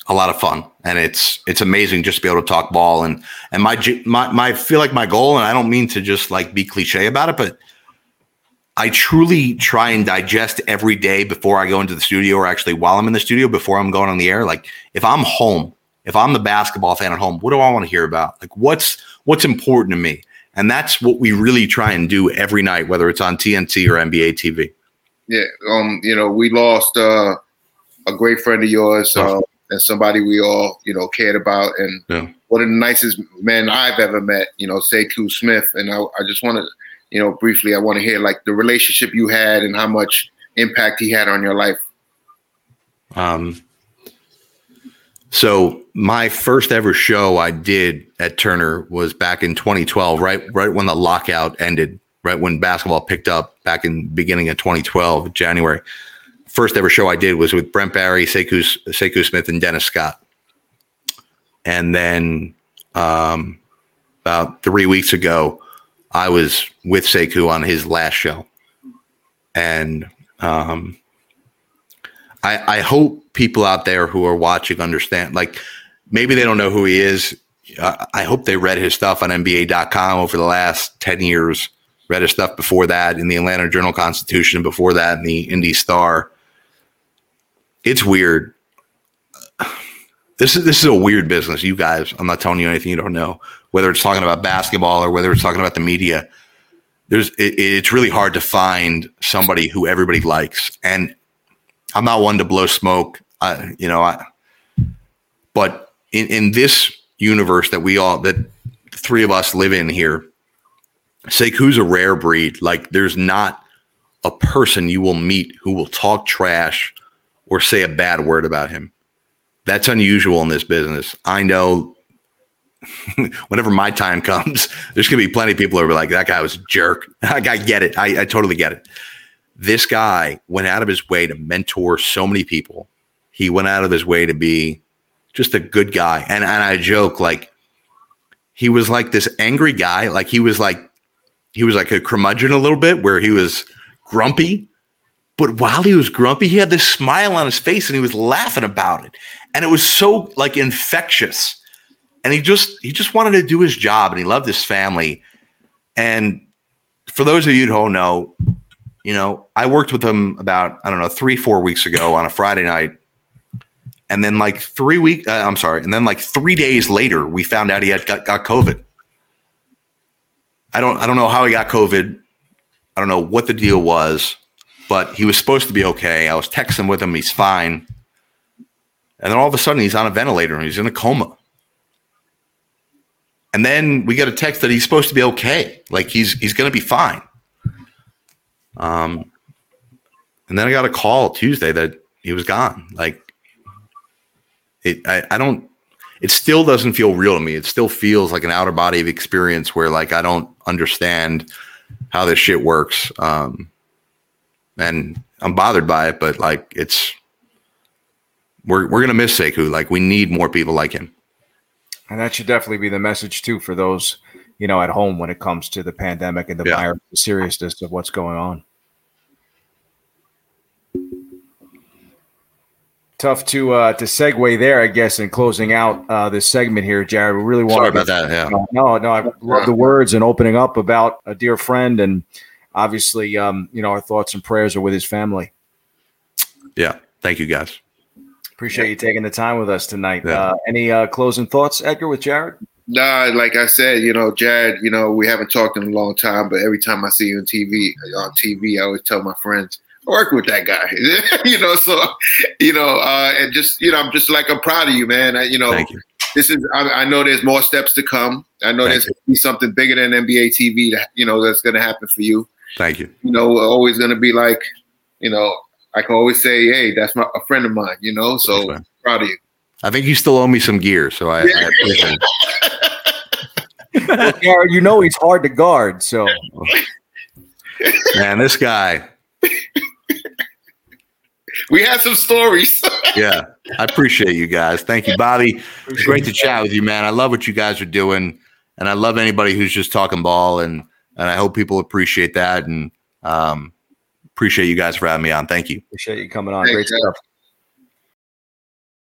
a 0.07 0.13
lot 0.13 0.29
of 0.29 0.39
fun. 0.39 0.63
And 0.83 0.97
it's 0.97 1.39
it's 1.47 1.61
amazing 1.61 2.03
just 2.03 2.17
to 2.17 2.21
be 2.21 2.29
able 2.29 2.41
to 2.41 2.47
talk 2.47 2.71
ball 2.71 3.03
and 3.03 3.23
and 3.51 3.61
my 3.63 3.75
my 4.05 4.31
my 4.31 4.53
feel 4.53 4.79
like 4.79 4.93
my 4.93 5.05
goal, 5.05 5.37
and 5.37 5.45
I 5.45 5.53
don't 5.53 5.69
mean 5.69 5.87
to 5.89 6.01
just 6.01 6.31
like 6.31 6.53
be 6.53 6.65
cliche 6.65 7.05
about 7.05 7.29
it, 7.29 7.37
but 7.37 7.57
I 8.77 8.89
truly 8.89 9.55
try 9.55 9.91
and 9.91 10.05
digest 10.05 10.61
every 10.67 10.95
day 10.95 11.23
before 11.23 11.59
I 11.59 11.67
go 11.67 11.81
into 11.81 11.95
the 11.95 12.01
studio, 12.01 12.37
or 12.37 12.47
actually 12.47 12.73
while 12.73 12.97
I'm 12.97 13.07
in 13.07 13.13
the 13.13 13.19
studio 13.19 13.47
before 13.47 13.77
I'm 13.77 13.91
going 13.91 14.09
on 14.09 14.17
the 14.17 14.29
air. 14.29 14.45
Like 14.45 14.67
if 14.93 15.03
I'm 15.03 15.23
home, 15.23 15.73
if 16.05 16.15
I'm 16.15 16.33
the 16.33 16.39
basketball 16.39 16.95
fan 16.95 17.13
at 17.13 17.19
home, 17.19 17.39
what 17.39 17.51
do 17.51 17.59
I 17.59 17.71
want 17.71 17.85
to 17.85 17.89
hear 17.89 18.03
about? 18.03 18.41
Like 18.41 18.55
what's 18.57 18.97
what's 19.25 19.45
important 19.45 19.91
to 19.91 19.97
me? 19.97 20.23
And 20.53 20.69
that's 20.69 21.01
what 21.01 21.19
we 21.19 21.31
really 21.31 21.67
try 21.67 21.93
and 21.93 22.09
do 22.09 22.29
every 22.31 22.61
night, 22.61 22.87
whether 22.89 23.07
it's 23.07 23.21
on 23.21 23.37
TNT 23.37 23.87
or 23.87 23.93
NBA 23.93 24.33
TV. 24.33 24.73
Yeah, 25.31 25.45
um, 25.69 26.01
you 26.03 26.13
know, 26.13 26.29
we 26.29 26.49
lost 26.49 26.97
uh, 26.97 27.37
a 28.05 28.13
great 28.17 28.41
friend 28.41 28.61
of 28.61 28.69
yours 28.69 29.15
uh, 29.15 29.39
and 29.69 29.81
somebody 29.81 30.19
we 30.19 30.41
all, 30.41 30.81
you 30.83 30.93
know, 30.93 31.07
cared 31.07 31.37
about, 31.37 31.71
and 31.79 32.03
yeah. 32.09 32.27
one 32.49 32.61
of 32.61 32.67
the 32.67 32.75
nicest 32.75 33.17
men 33.39 33.69
I've 33.69 33.97
ever 33.97 34.19
met. 34.19 34.49
You 34.57 34.67
know, 34.67 34.79
Sekou 34.79 35.31
Smith, 35.31 35.69
and 35.73 35.89
I, 35.89 36.01
I 36.01 36.23
just 36.27 36.43
want 36.43 36.57
to, 36.57 36.67
you 37.11 37.23
know, 37.23 37.31
briefly, 37.31 37.73
I 37.73 37.77
want 37.77 37.97
to 37.97 38.03
hear 38.03 38.19
like 38.19 38.43
the 38.43 38.51
relationship 38.51 39.13
you 39.13 39.29
had 39.29 39.63
and 39.63 39.73
how 39.73 39.87
much 39.87 40.29
impact 40.57 40.99
he 40.99 41.09
had 41.09 41.29
on 41.29 41.41
your 41.41 41.55
life. 41.55 41.79
Um. 43.15 43.63
So 45.29 45.81
my 45.93 46.27
first 46.27 46.73
ever 46.73 46.93
show 46.93 47.37
I 47.37 47.51
did 47.51 48.05
at 48.19 48.37
Turner 48.37 48.81
was 48.89 49.13
back 49.13 49.43
in 49.43 49.55
2012, 49.55 50.19
right 50.19 50.43
right 50.51 50.73
when 50.73 50.87
the 50.87 50.95
lockout 50.95 51.55
ended 51.61 52.01
right 52.23 52.37
when 52.37 52.59
basketball 52.59 52.99
picked 52.99 53.29
up 53.29 53.50
back 53.63 53.85
in 53.85 54.07
beginning 54.07 54.49
of 54.49 54.57
2012, 54.57 55.33
January. 55.33 55.81
First 56.47 56.75
ever 56.75 56.89
show 56.89 57.07
I 57.07 57.15
did 57.15 57.35
was 57.35 57.53
with 57.53 57.71
Brent 57.71 57.93
Barry, 57.93 58.25
Sekou, 58.25 58.61
Sekou 58.89 59.23
Smith, 59.23 59.47
and 59.47 59.61
Dennis 59.61 59.85
Scott. 59.85 60.21
And 61.63 61.95
then 61.95 62.53
um, 62.95 63.59
about 64.21 64.63
three 64.63 64.85
weeks 64.85 65.13
ago, 65.13 65.61
I 66.11 66.29
was 66.29 66.69
with 66.83 67.05
Sekou 67.05 67.49
on 67.49 67.63
his 67.63 67.85
last 67.85 68.13
show. 68.13 68.45
And 69.55 70.09
um, 70.39 70.97
I, 72.43 72.77
I 72.77 72.81
hope 72.81 73.33
people 73.33 73.63
out 73.63 73.85
there 73.85 74.07
who 74.07 74.25
are 74.25 74.35
watching 74.35 74.81
understand, 74.81 75.35
like 75.35 75.57
maybe 76.09 76.35
they 76.35 76.43
don't 76.43 76.57
know 76.57 76.69
who 76.69 76.85
he 76.85 76.99
is. 76.99 77.37
I 77.79 78.23
hope 78.23 78.43
they 78.43 78.57
read 78.57 78.77
his 78.77 78.93
stuff 78.93 79.23
on 79.23 79.29
NBA.com 79.29 80.19
over 80.19 80.35
the 80.35 80.43
last 80.43 80.99
10 80.99 81.21
years 81.21 81.69
read 82.11 82.21
his 82.21 82.31
stuff 82.31 82.55
before 82.55 82.85
that 82.87 83.17
in 83.17 83.29
the 83.29 83.37
Atlanta 83.37 83.69
Journal 83.69 83.93
Constitution, 83.93 84.61
before 84.61 84.93
that 84.93 85.17
in 85.17 85.23
the 85.23 85.41
Indy 85.49 85.73
Star. 85.73 86.29
It's 87.83 88.03
weird. 88.03 88.53
This 90.37 90.55
is 90.55 90.65
this 90.65 90.79
is 90.79 90.85
a 90.85 90.93
weird 90.93 91.27
business, 91.27 91.63
you 91.63 91.75
guys. 91.75 92.13
I'm 92.19 92.27
not 92.27 92.41
telling 92.41 92.59
you 92.59 92.69
anything 92.69 92.89
you 92.89 92.95
don't 92.95 93.13
know. 93.13 93.39
Whether 93.71 93.89
it's 93.89 94.03
talking 94.03 94.23
about 94.23 94.43
basketball 94.43 95.03
or 95.03 95.09
whether 95.09 95.31
it's 95.31 95.41
talking 95.41 95.61
about 95.61 95.73
the 95.73 95.79
media, 95.79 96.27
there's 97.07 97.29
it, 97.31 97.57
it's 97.57 97.91
really 97.91 98.09
hard 98.09 98.33
to 98.33 98.41
find 98.41 99.09
somebody 99.21 99.67
who 99.67 99.87
everybody 99.87 100.19
likes. 100.19 100.77
And 100.83 101.15
I'm 101.95 102.05
not 102.05 102.21
one 102.21 102.37
to 102.39 102.43
blow 102.43 102.65
smoke, 102.65 103.21
I, 103.39 103.75
you 103.77 103.87
know. 103.87 104.01
I, 104.01 104.25
but 105.53 105.93
in 106.11 106.27
in 106.27 106.51
this 106.51 106.91
universe 107.19 107.69
that 107.69 107.81
we 107.81 107.97
all 107.97 108.17
that 108.19 108.35
three 108.91 109.23
of 109.23 109.31
us 109.31 109.55
live 109.55 109.73
in 109.73 109.89
here, 109.89 110.25
Sekou's 111.27 111.77
a 111.77 111.83
rare 111.83 112.15
breed. 112.15 112.61
Like 112.61 112.89
there's 112.89 113.17
not 113.17 113.63
a 114.23 114.31
person 114.31 114.89
you 114.89 115.01
will 115.01 115.13
meet 115.13 115.55
who 115.61 115.73
will 115.73 115.87
talk 115.87 116.25
trash 116.25 116.93
or 117.47 117.59
say 117.59 117.81
a 117.81 117.87
bad 117.87 118.25
word 118.25 118.45
about 118.45 118.69
him. 118.69 118.91
That's 119.65 119.87
unusual 119.87 120.41
in 120.41 120.49
this 120.49 120.63
business. 120.63 121.15
I 121.25 121.43
know 121.43 121.95
whenever 123.49 123.69
my 123.69 123.91
time 123.91 124.21
comes, 124.21 124.67
there's 124.93 125.07
gonna 125.07 125.23
be 125.23 125.31
plenty 125.31 125.51
of 125.51 125.57
people 125.57 125.79
who 125.79 125.85
are 125.85 125.93
like, 125.93 126.09
that 126.09 126.27
guy 126.27 126.41
was 126.41 126.55
a 126.55 126.63
jerk. 126.69 127.07
I, 127.21 127.37
I 127.37 127.57
get 127.57 127.83
it. 127.83 127.97
I, 127.97 128.21
I 128.21 128.25
totally 128.25 128.55
get 128.55 128.71
it. 128.71 128.87
This 129.55 129.85
guy 129.85 130.39
went 130.47 130.67
out 130.67 130.81
of 130.81 130.87
his 130.87 131.07
way 131.09 131.27
to 131.27 131.35
mentor 131.35 131.97
so 131.97 132.25
many 132.25 132.43
people. 132.43 132.87
He 133.29 133.49
went 133.49 133.67
out 133.67 133.83
of 133.83 133.91
his 133.91 134.05
way 134.05 134.25
to 134.25 134.33
be 134.33 134.81
just 135.33 135.53
a 135.53 135.59
good 135.59 135.93
guy. 135.93 136.25
And 136.27 136.43
and 136.43 136.63
I 136.63 136.77
joke 136.77 137.19
like 137.19 137.51
he 138.53 138.69
was 138.69 138.89
like 138.89 139.11
this 139.11 139.29
angry 139.39 139.73
guy. 139.73 140.07
Like 140.07 140.27
he 140.27 140.39
was 140.39 140.59
like 140.59 140.90
he 141.53 141.63
was 141.63 141.75
like 141.75 141.91
a 141.91 141.99
curmudgeon 141.99 142.51
a 142.51 142.57
little 142.57 142.77
bit 142.77 143.03
where 143.03 143.19
he 143.19 143.29
was 143.29 143.65
grumpy. 144.05 144.67
But 145.37 145.59
while 145.59 145.83
he 145.83 145.95
was 145.95 146.09
grumpy, 146.09 146.47
he 146.47 146.57
had 146.57 146.69
this 146.69 146.87
smile 146.87 147.35
on 147.35 147.45
his 147.45 147.57
face 147.57 147.89
and 147.89 147.95
he 147.95 148.01
was 148.01 148.13
laughing 148.13 148.63
about 148.63 149.05
it. 149.05 149.15
And 149.53 149.65
it 149.65 149.69
was 149.69 149.87
so 149.87 150.31
like 150.37 150.55
infectious. 150.55 151.57
And 152.23 152.33
he 152.33 152.41
just 152.41 152.77
he 152.81 152.91
just 152.91 153.13
wanted 153.13 153.31
to 153.31 153.47
do 153.47 153.59
his 153.59 153.75
job 153.75 154.11
and 154.11 154.19
he 154.19 154.25
loved 154.25 154.45
his 154.45 154.63
family. 154.63 155.23
And 155.95 156.45
for 157.07 157.23
those 157.23 157.47
of 157.47 157.53
you 157.53 157.65
who 157.65 157.73
don't 157.73 157.93
know, 157.93 158.35
you 159.03 159.13
know, 159.13 159.47
I 159.55 159.65
worked 159.65 159.91
with 159.91 160.03
him 160.03 160.37
about 160.39 160.79
I 160.83 160.89
don't 160.89 160.99
know 160.99 161.09
three 161.09 161.35
four 161.35 161.61
weeks 161.61 161.85
ago 161.85 162.13
on 162.13 162.25
a 162.25 162.29
Friday 162.29 162.63
night, 162.63 162.91
and 164.09 164.23
then 164.23 164.37
like 164.37 164.59
three 164.59 164.99
week 164.99 165.27
uh, 165.27 165.31
I'm 165.31 165.57
sorry, 165.57 165.81
and 165.81 165.93
then 165.93 166.05
like 166.05 166.19
three 166.19 166.55
days 166.55 166.89
later 166.89 167.27
we 167.27 167.43
found 167.43 167.71
out 167.71 167.81
he 167.81 167.89
had 167.89 168.05
got, 168.05 168.25
got 168.25 168.45
COVID. 168.45 168.83
I 170.73 170.79
don't 170.81 170.97
I 170.97 171.07
don't 171.07 171.15
know 171.15 171.27
how 171.27 171.45
he 171.45 171.51
got 171.51 171.69
COVID. 171.69 172.19
I 172.95 173.01
don't 173.01 173.09
know 173.09 173.19
what 173.19 173.47
the 173.47 173.53
deal 173.53 173.81
was, 173.81 174.35
but 174.89 175.13
he 175.15 175.25
was 175.25 175.37
supposed 175.37 175.67
to 175.67 175.73
be 175.73 175.83
okay. 175.85 176.27
I 176.27 176.35
was 176.35 176.49
texting 176.49 176.89
with 176.89 177.01
him, 177.01 177.15
he's 177.15 177.31
fine. 177.31 177.87
And 179.19 179.31
then 179.31 179.37
all 179.37 179.47
of 179.47 179.53
a 179.53 179.57
sudden 179.57 179.81
he's 179.81 179.95
on 179.95 180.07
a 180.07 180.09
ventilator 180.09 180.55
and 180.55 180.63
he's 180.63 180.77
in 180.77 180.87
a 180.87 180.91
coma. 180.91 181.37
And 183.53 183.65
then 183.65 184.05
we 184.05 184.15
get 184.15 184.27
a 184.27 184.31
text 184.31 184.61
that 184.61 184.71
he's 184.71 184.83
supposed 184.83 185.09
to 185.09 185.15
be 185.15 185.23
okay. 185.23 185.81
Like 185.89 186.09
he's 186.09 186.33
he's 186.33 186.53
gonna 186.53 186.71
be 186.71 186.79
fine. 186.79 187.21
Um 188.77 189.31
and 190.49 190.59
then 190.59 190.67
I 190.67 190.71
got 190.71 190.85
a 190.85 190.89
call 190.89 191.29
Tuesday 191.29 191.71
that 191.71 191.95
he 192.23 192.33
was 192.33 192.43
gone. 192.43 192.87
Like 192.93 193.21
it 194.83 195.07
I, 195.07 195.23
I 195.31 195.37
don't 195.37 195.70
it 196.21 196.29
still 196.29 196.63
doesn't 196.63 196.93
feel 196.93 197.15
real 197.15 197.33
to 197.33 197.39
me. 197.39 197.55
It 197.55 197.65
still 197.65 197.89
feels 197.89 198.31
like 198.31 198.43
an 198.43 198.51
outer 198.51 198.71
body 198.71 199.01
of 199.01 199.07
experience 199.07 199.75
where 199.75 199.89
like 199.89 200.13
I 200.13 200.21
don't 200.21 200.47
understand 200.67 201.51
how 202.09 202.25
this 202.25 202.39
shit 202.39 202.63
works. 202.63 203.11
Um, 203.17 203.69
and 204.77 205.21
I'm 205.41 205.55
bothered 205.55 205.87
by 205.87 206.09
it, 206.09 206.19
but 206.19 206.39
like 206.39 206.71
it's 206.75 207.11
we're 208.65 208.87
we're 208.87 209.01
gonna 209.01 209.15
miss 209.15 209.37
Sekou. 209.37 209.71
Like 209.71 209.89
we 209.89 209.99
need 209.99 210.31
more 210.31 210.47
people 210.47 210.73
like 210.73 210.93
him. 210.93 211.13
And 212.09 212.19
that 212.19 212.35
should 212.35 212.47
definitely 212.47 212.77
be 212.77 212.89
the 212.89 212.99
message 212.99 213.41
too 213.41 213.59
for 213.59 213.73
those, 213.73 214.17
you 214.59 214.67
know, 214.67 214.81
at 214.81 214.89
home 214.89 215.17
when 215.17 215.29
it 215.29 215.39
comes 215.39 215.69
to 215.69 215.81
the 215.81 215.93
pandemic 215.93 216.49
and 216.49 216.59
the 216.59 216.69
yeah. 216.69 216.75
virus, 216.75 216.99
the 217.09 217.17
seriousness 217.17 217.81
of 217.81 217.91
what's 217.91 218.09
going 218.09 218.37
on. 218.37 218.63
Tough 223.21 223.45
to 223.45 223.73
uh, 223.73 223.93
to 223.93 224.05
segue 224.05 224.59
there, 224.59 224.81
I 224.81 224.87
guess, 224.87 225.19
in 225.19 225.29
closing 225.29 225.71
out 225.71 226.03
uh, 226.09 226.29
this 226.29 226.49
segment 226.49 226.85
here, 226.85 227.05
Jared. 227.05 227.37
We 227.37 227.43
really 227.43 227.63
want. 227.63 227.77
Sorry 227.77 227.89
about 227.89 228.07
that. 228.07 228.29
Yeah. 228.29 228.49
no, 228.71 228.97
no, 228.97 229.11
I 229.11 229.31
love 229.41 229.65
the 229.65 229.73
words 229.73 230.13
and 230.13 230.23
opening 230.23 230.55
up 230.55 230.75
about 230.75 231.19
a 231.25 231.35
dear 231.35 231.55
friend, 231.55 231.99
and 231.99 232.23
obviously, 232.73 233.37
um, 233.37 233.69
you 233.71 233.81
know, 233.81 233.91
our 233.91 234.01
thoughts 234.01 234.33
and 234.33 234.43
prayers 234.43 234.75
are 234.75 234.81
with 234.81 234.93
his 234.93 235.05
family. 235.05 235.51
Yeah. 236.75 236.97
Thank 237.21 237.39
you, 237.39 237.45
guys. 237.45 237.79
Appreciate 238.53 238.89
you 238.89 238.95
taking 238.95 239.23
the 239.23 239.29
time 239.29 239.59
with 239.59 239.69
us 239.69 239.87
tonight. 239.87 240.23
Yeah. 240.25 240.51
Uh, 240.51 240.55
any 240.67 240.91
uh, 240.91 241.07
closing 241.07 241.47
thoughts, 241.47 241.81
Edgar, 241.81 242.07
with 242.07 242.21
Jared? 242.21 242.55
Nah, 242.87 243.31
like 243.33 243.55
I 243.55 243.67
said, 243.67 244.01
you 244.01 244.13
know, 244.13 244.33
Jared, 244.33 244.83
you 244.83 244.89
know, 244.89 245.11
we 245.11 245.27
haven't 245.27 245.51
talked 245.51 245.77
in 245.77 245.83
a 245.83 245.89
long 245.89 246.15
time, 246.15 246.49
but 246.49 246.61
every 246.61 246.79
time 246.79 247.05
I 247.05 247.09
see 247.09 247.27
you 247.27 247.39
on 247.39 247.45
TV, 247.45 247.91
on 248.17 248.31
TV, 248.31 248.79
I 248.79 248.83
always 248.83 249.01
tell 249.03 249.23
my 249.23 249.33
friends 249.41 249.79
work 250.05 250.31
with 250.31 250.45
that 250.47 250.65
guy. 250.65 250.91
you 251.49 251.59
know, 251.59 251.75
so 251.75 251.99
you 252.59 252.73
know, 252.73 252.99
uh, 252.99 253.33
and 253.37 253.53
just 253.53 253.81
you 253.81 253.91
know, 253.91 253.99
I'm 253.99 254.11
just 254.11 254.29
like 254.29 254.49
I'm 254.49 254.59
proud 254.59 254.89
of 254.89 254.95
you, 254.95 255.07
man. 255.07 255.35
I, 255.35 255.43
you 255.43 255.57
know, 255.57 255.73
you. 255.73 256.01
this 256.35 256.49
is 256.49 256.65
I, 256.73 256.89
I, 256.89 257.05
know 257.05 257.23
there's 257.23 257.43
more 257.43 257.61
steps 257.61 257.93
to 257.93 258.03
come. 258.03 258.45
I 258.63 258.71
know 258.71 258.87
Thank 258.87 259.03
there's 259.03 259.09
be 259.27 259.35
something 259.35 259.71
bigger 259.71 259.95
than 259.95 260.11
NBA 260.11 260.53
TV 260.59 260.91
that 260.91 261.09
you 261.15 261.25
know 261.25 261.43
that's 261.43 261.61
going 261.61 261.75
to 261.75 261.81
happen 261.81 262.07
for 262.07 262.21
you. 262.21 262.47
Thank 262.77 262.99
you. 262.99 263.13
You 263.23 263.31
know, 263.31 263.57
always 263.59 263.97
going 263.97 264.11
to 264.11 264.15
be 264.15 264.31
like, 264.31 264.61
you 265.19 265.29
know, 265.29 265.57
I 265.93 266.01
can 266.01 266.15
always 266.15 266.41
say, 266.41 266.67
hey, 266.67 266.95
that's 266.95 267.15
my 267.15 267.25
a 267.35 267.45
friend 267.47 267.65
of 267.65 267.71
mine. 267.71 267.97
You 267.99 268.13
know, 268.13 268.37
so 268.37 268.67
Thanks, 268.67 268.89
proud 269.03 269.21
of 269.23 269.27
you. 269.27 269.37
I 269.83 269.89
think 269.89 270.05
you 270.05 270.15
still 270.15 270.37
owe 270.37 270.47
me 270.47 270.59
some 270.59 270.77
gear, 270.77 271.09
so 271.09 271.29
I, 271.31 271.41
I 271.41 271.69
appreciate 271.81 272.19
it. 273.93 274.35
well, 274.43 274.67
you 274.69 274.79
know 274.79 275.01
he's 275.01 275.15
hard 275.17 275.43
to 275.43 275.49
guard, 275.49 276.01
so 276.03 276.27
man, 278.15 278.37
this 278.37 278.55
guy 278.55 279.09
we 281.69 281.83
had 281.83 282.01
some 282.01 282.15
stories. 282.15 282.81
yeah, 283.15 283.41
I 283.77 283.83
appreciate 283.83 284.35
you 284.35 284.47
guys. 284.47 284.81
Thank 284.81 285.07
you, 285.07 285.17
Bobby. 285.17 285.61
It's 285.87 286.03
great 286.03 286.25
to 286.25 286.33
chat 286.33 286.63
with 286.63 286.73
you, 286.73 286.81
man. 286.81 287.05
I 287.05 287.09
love 287.09 287.31
what 287.31 287.47
you 287.47 287.53
guys 287.53 287.81
are 287.81 287.85
doing, 287.85 288.39
and 288.77 288.89
I 288.89 288.93
love 288.93 289.17
anybody 289.17 289.53
who's 289.53 289.71
just 289.71 289.91
talking 289.91 290.23
ball, 290.23 290.59
and 290.59 290.83
and 291.17 291.29
I 291.29 291.35
hope 291.35 291.55
people 291.55 291.79
appreciate 291.79 292.33
that, 292.33 292.65
and 292.65 292.91
um, 293.23 293.73
appreciate 294.35 294.65
you 294.65 294.75
guys 294.75 294.95
for 294.95 295.07
having 295.07 295.23
me 295.23 295.31
on. 295.31 295.47
Thank 295.47 295.69
you. 295.69 295.81
Appreciate 295.87 296.19
you 296.19 296.29
coming 296.29 296.53
on. 296.53 296.65
Thanks, 296.65 296.75
great 296.75 296.87
stuff. 296.87 297.15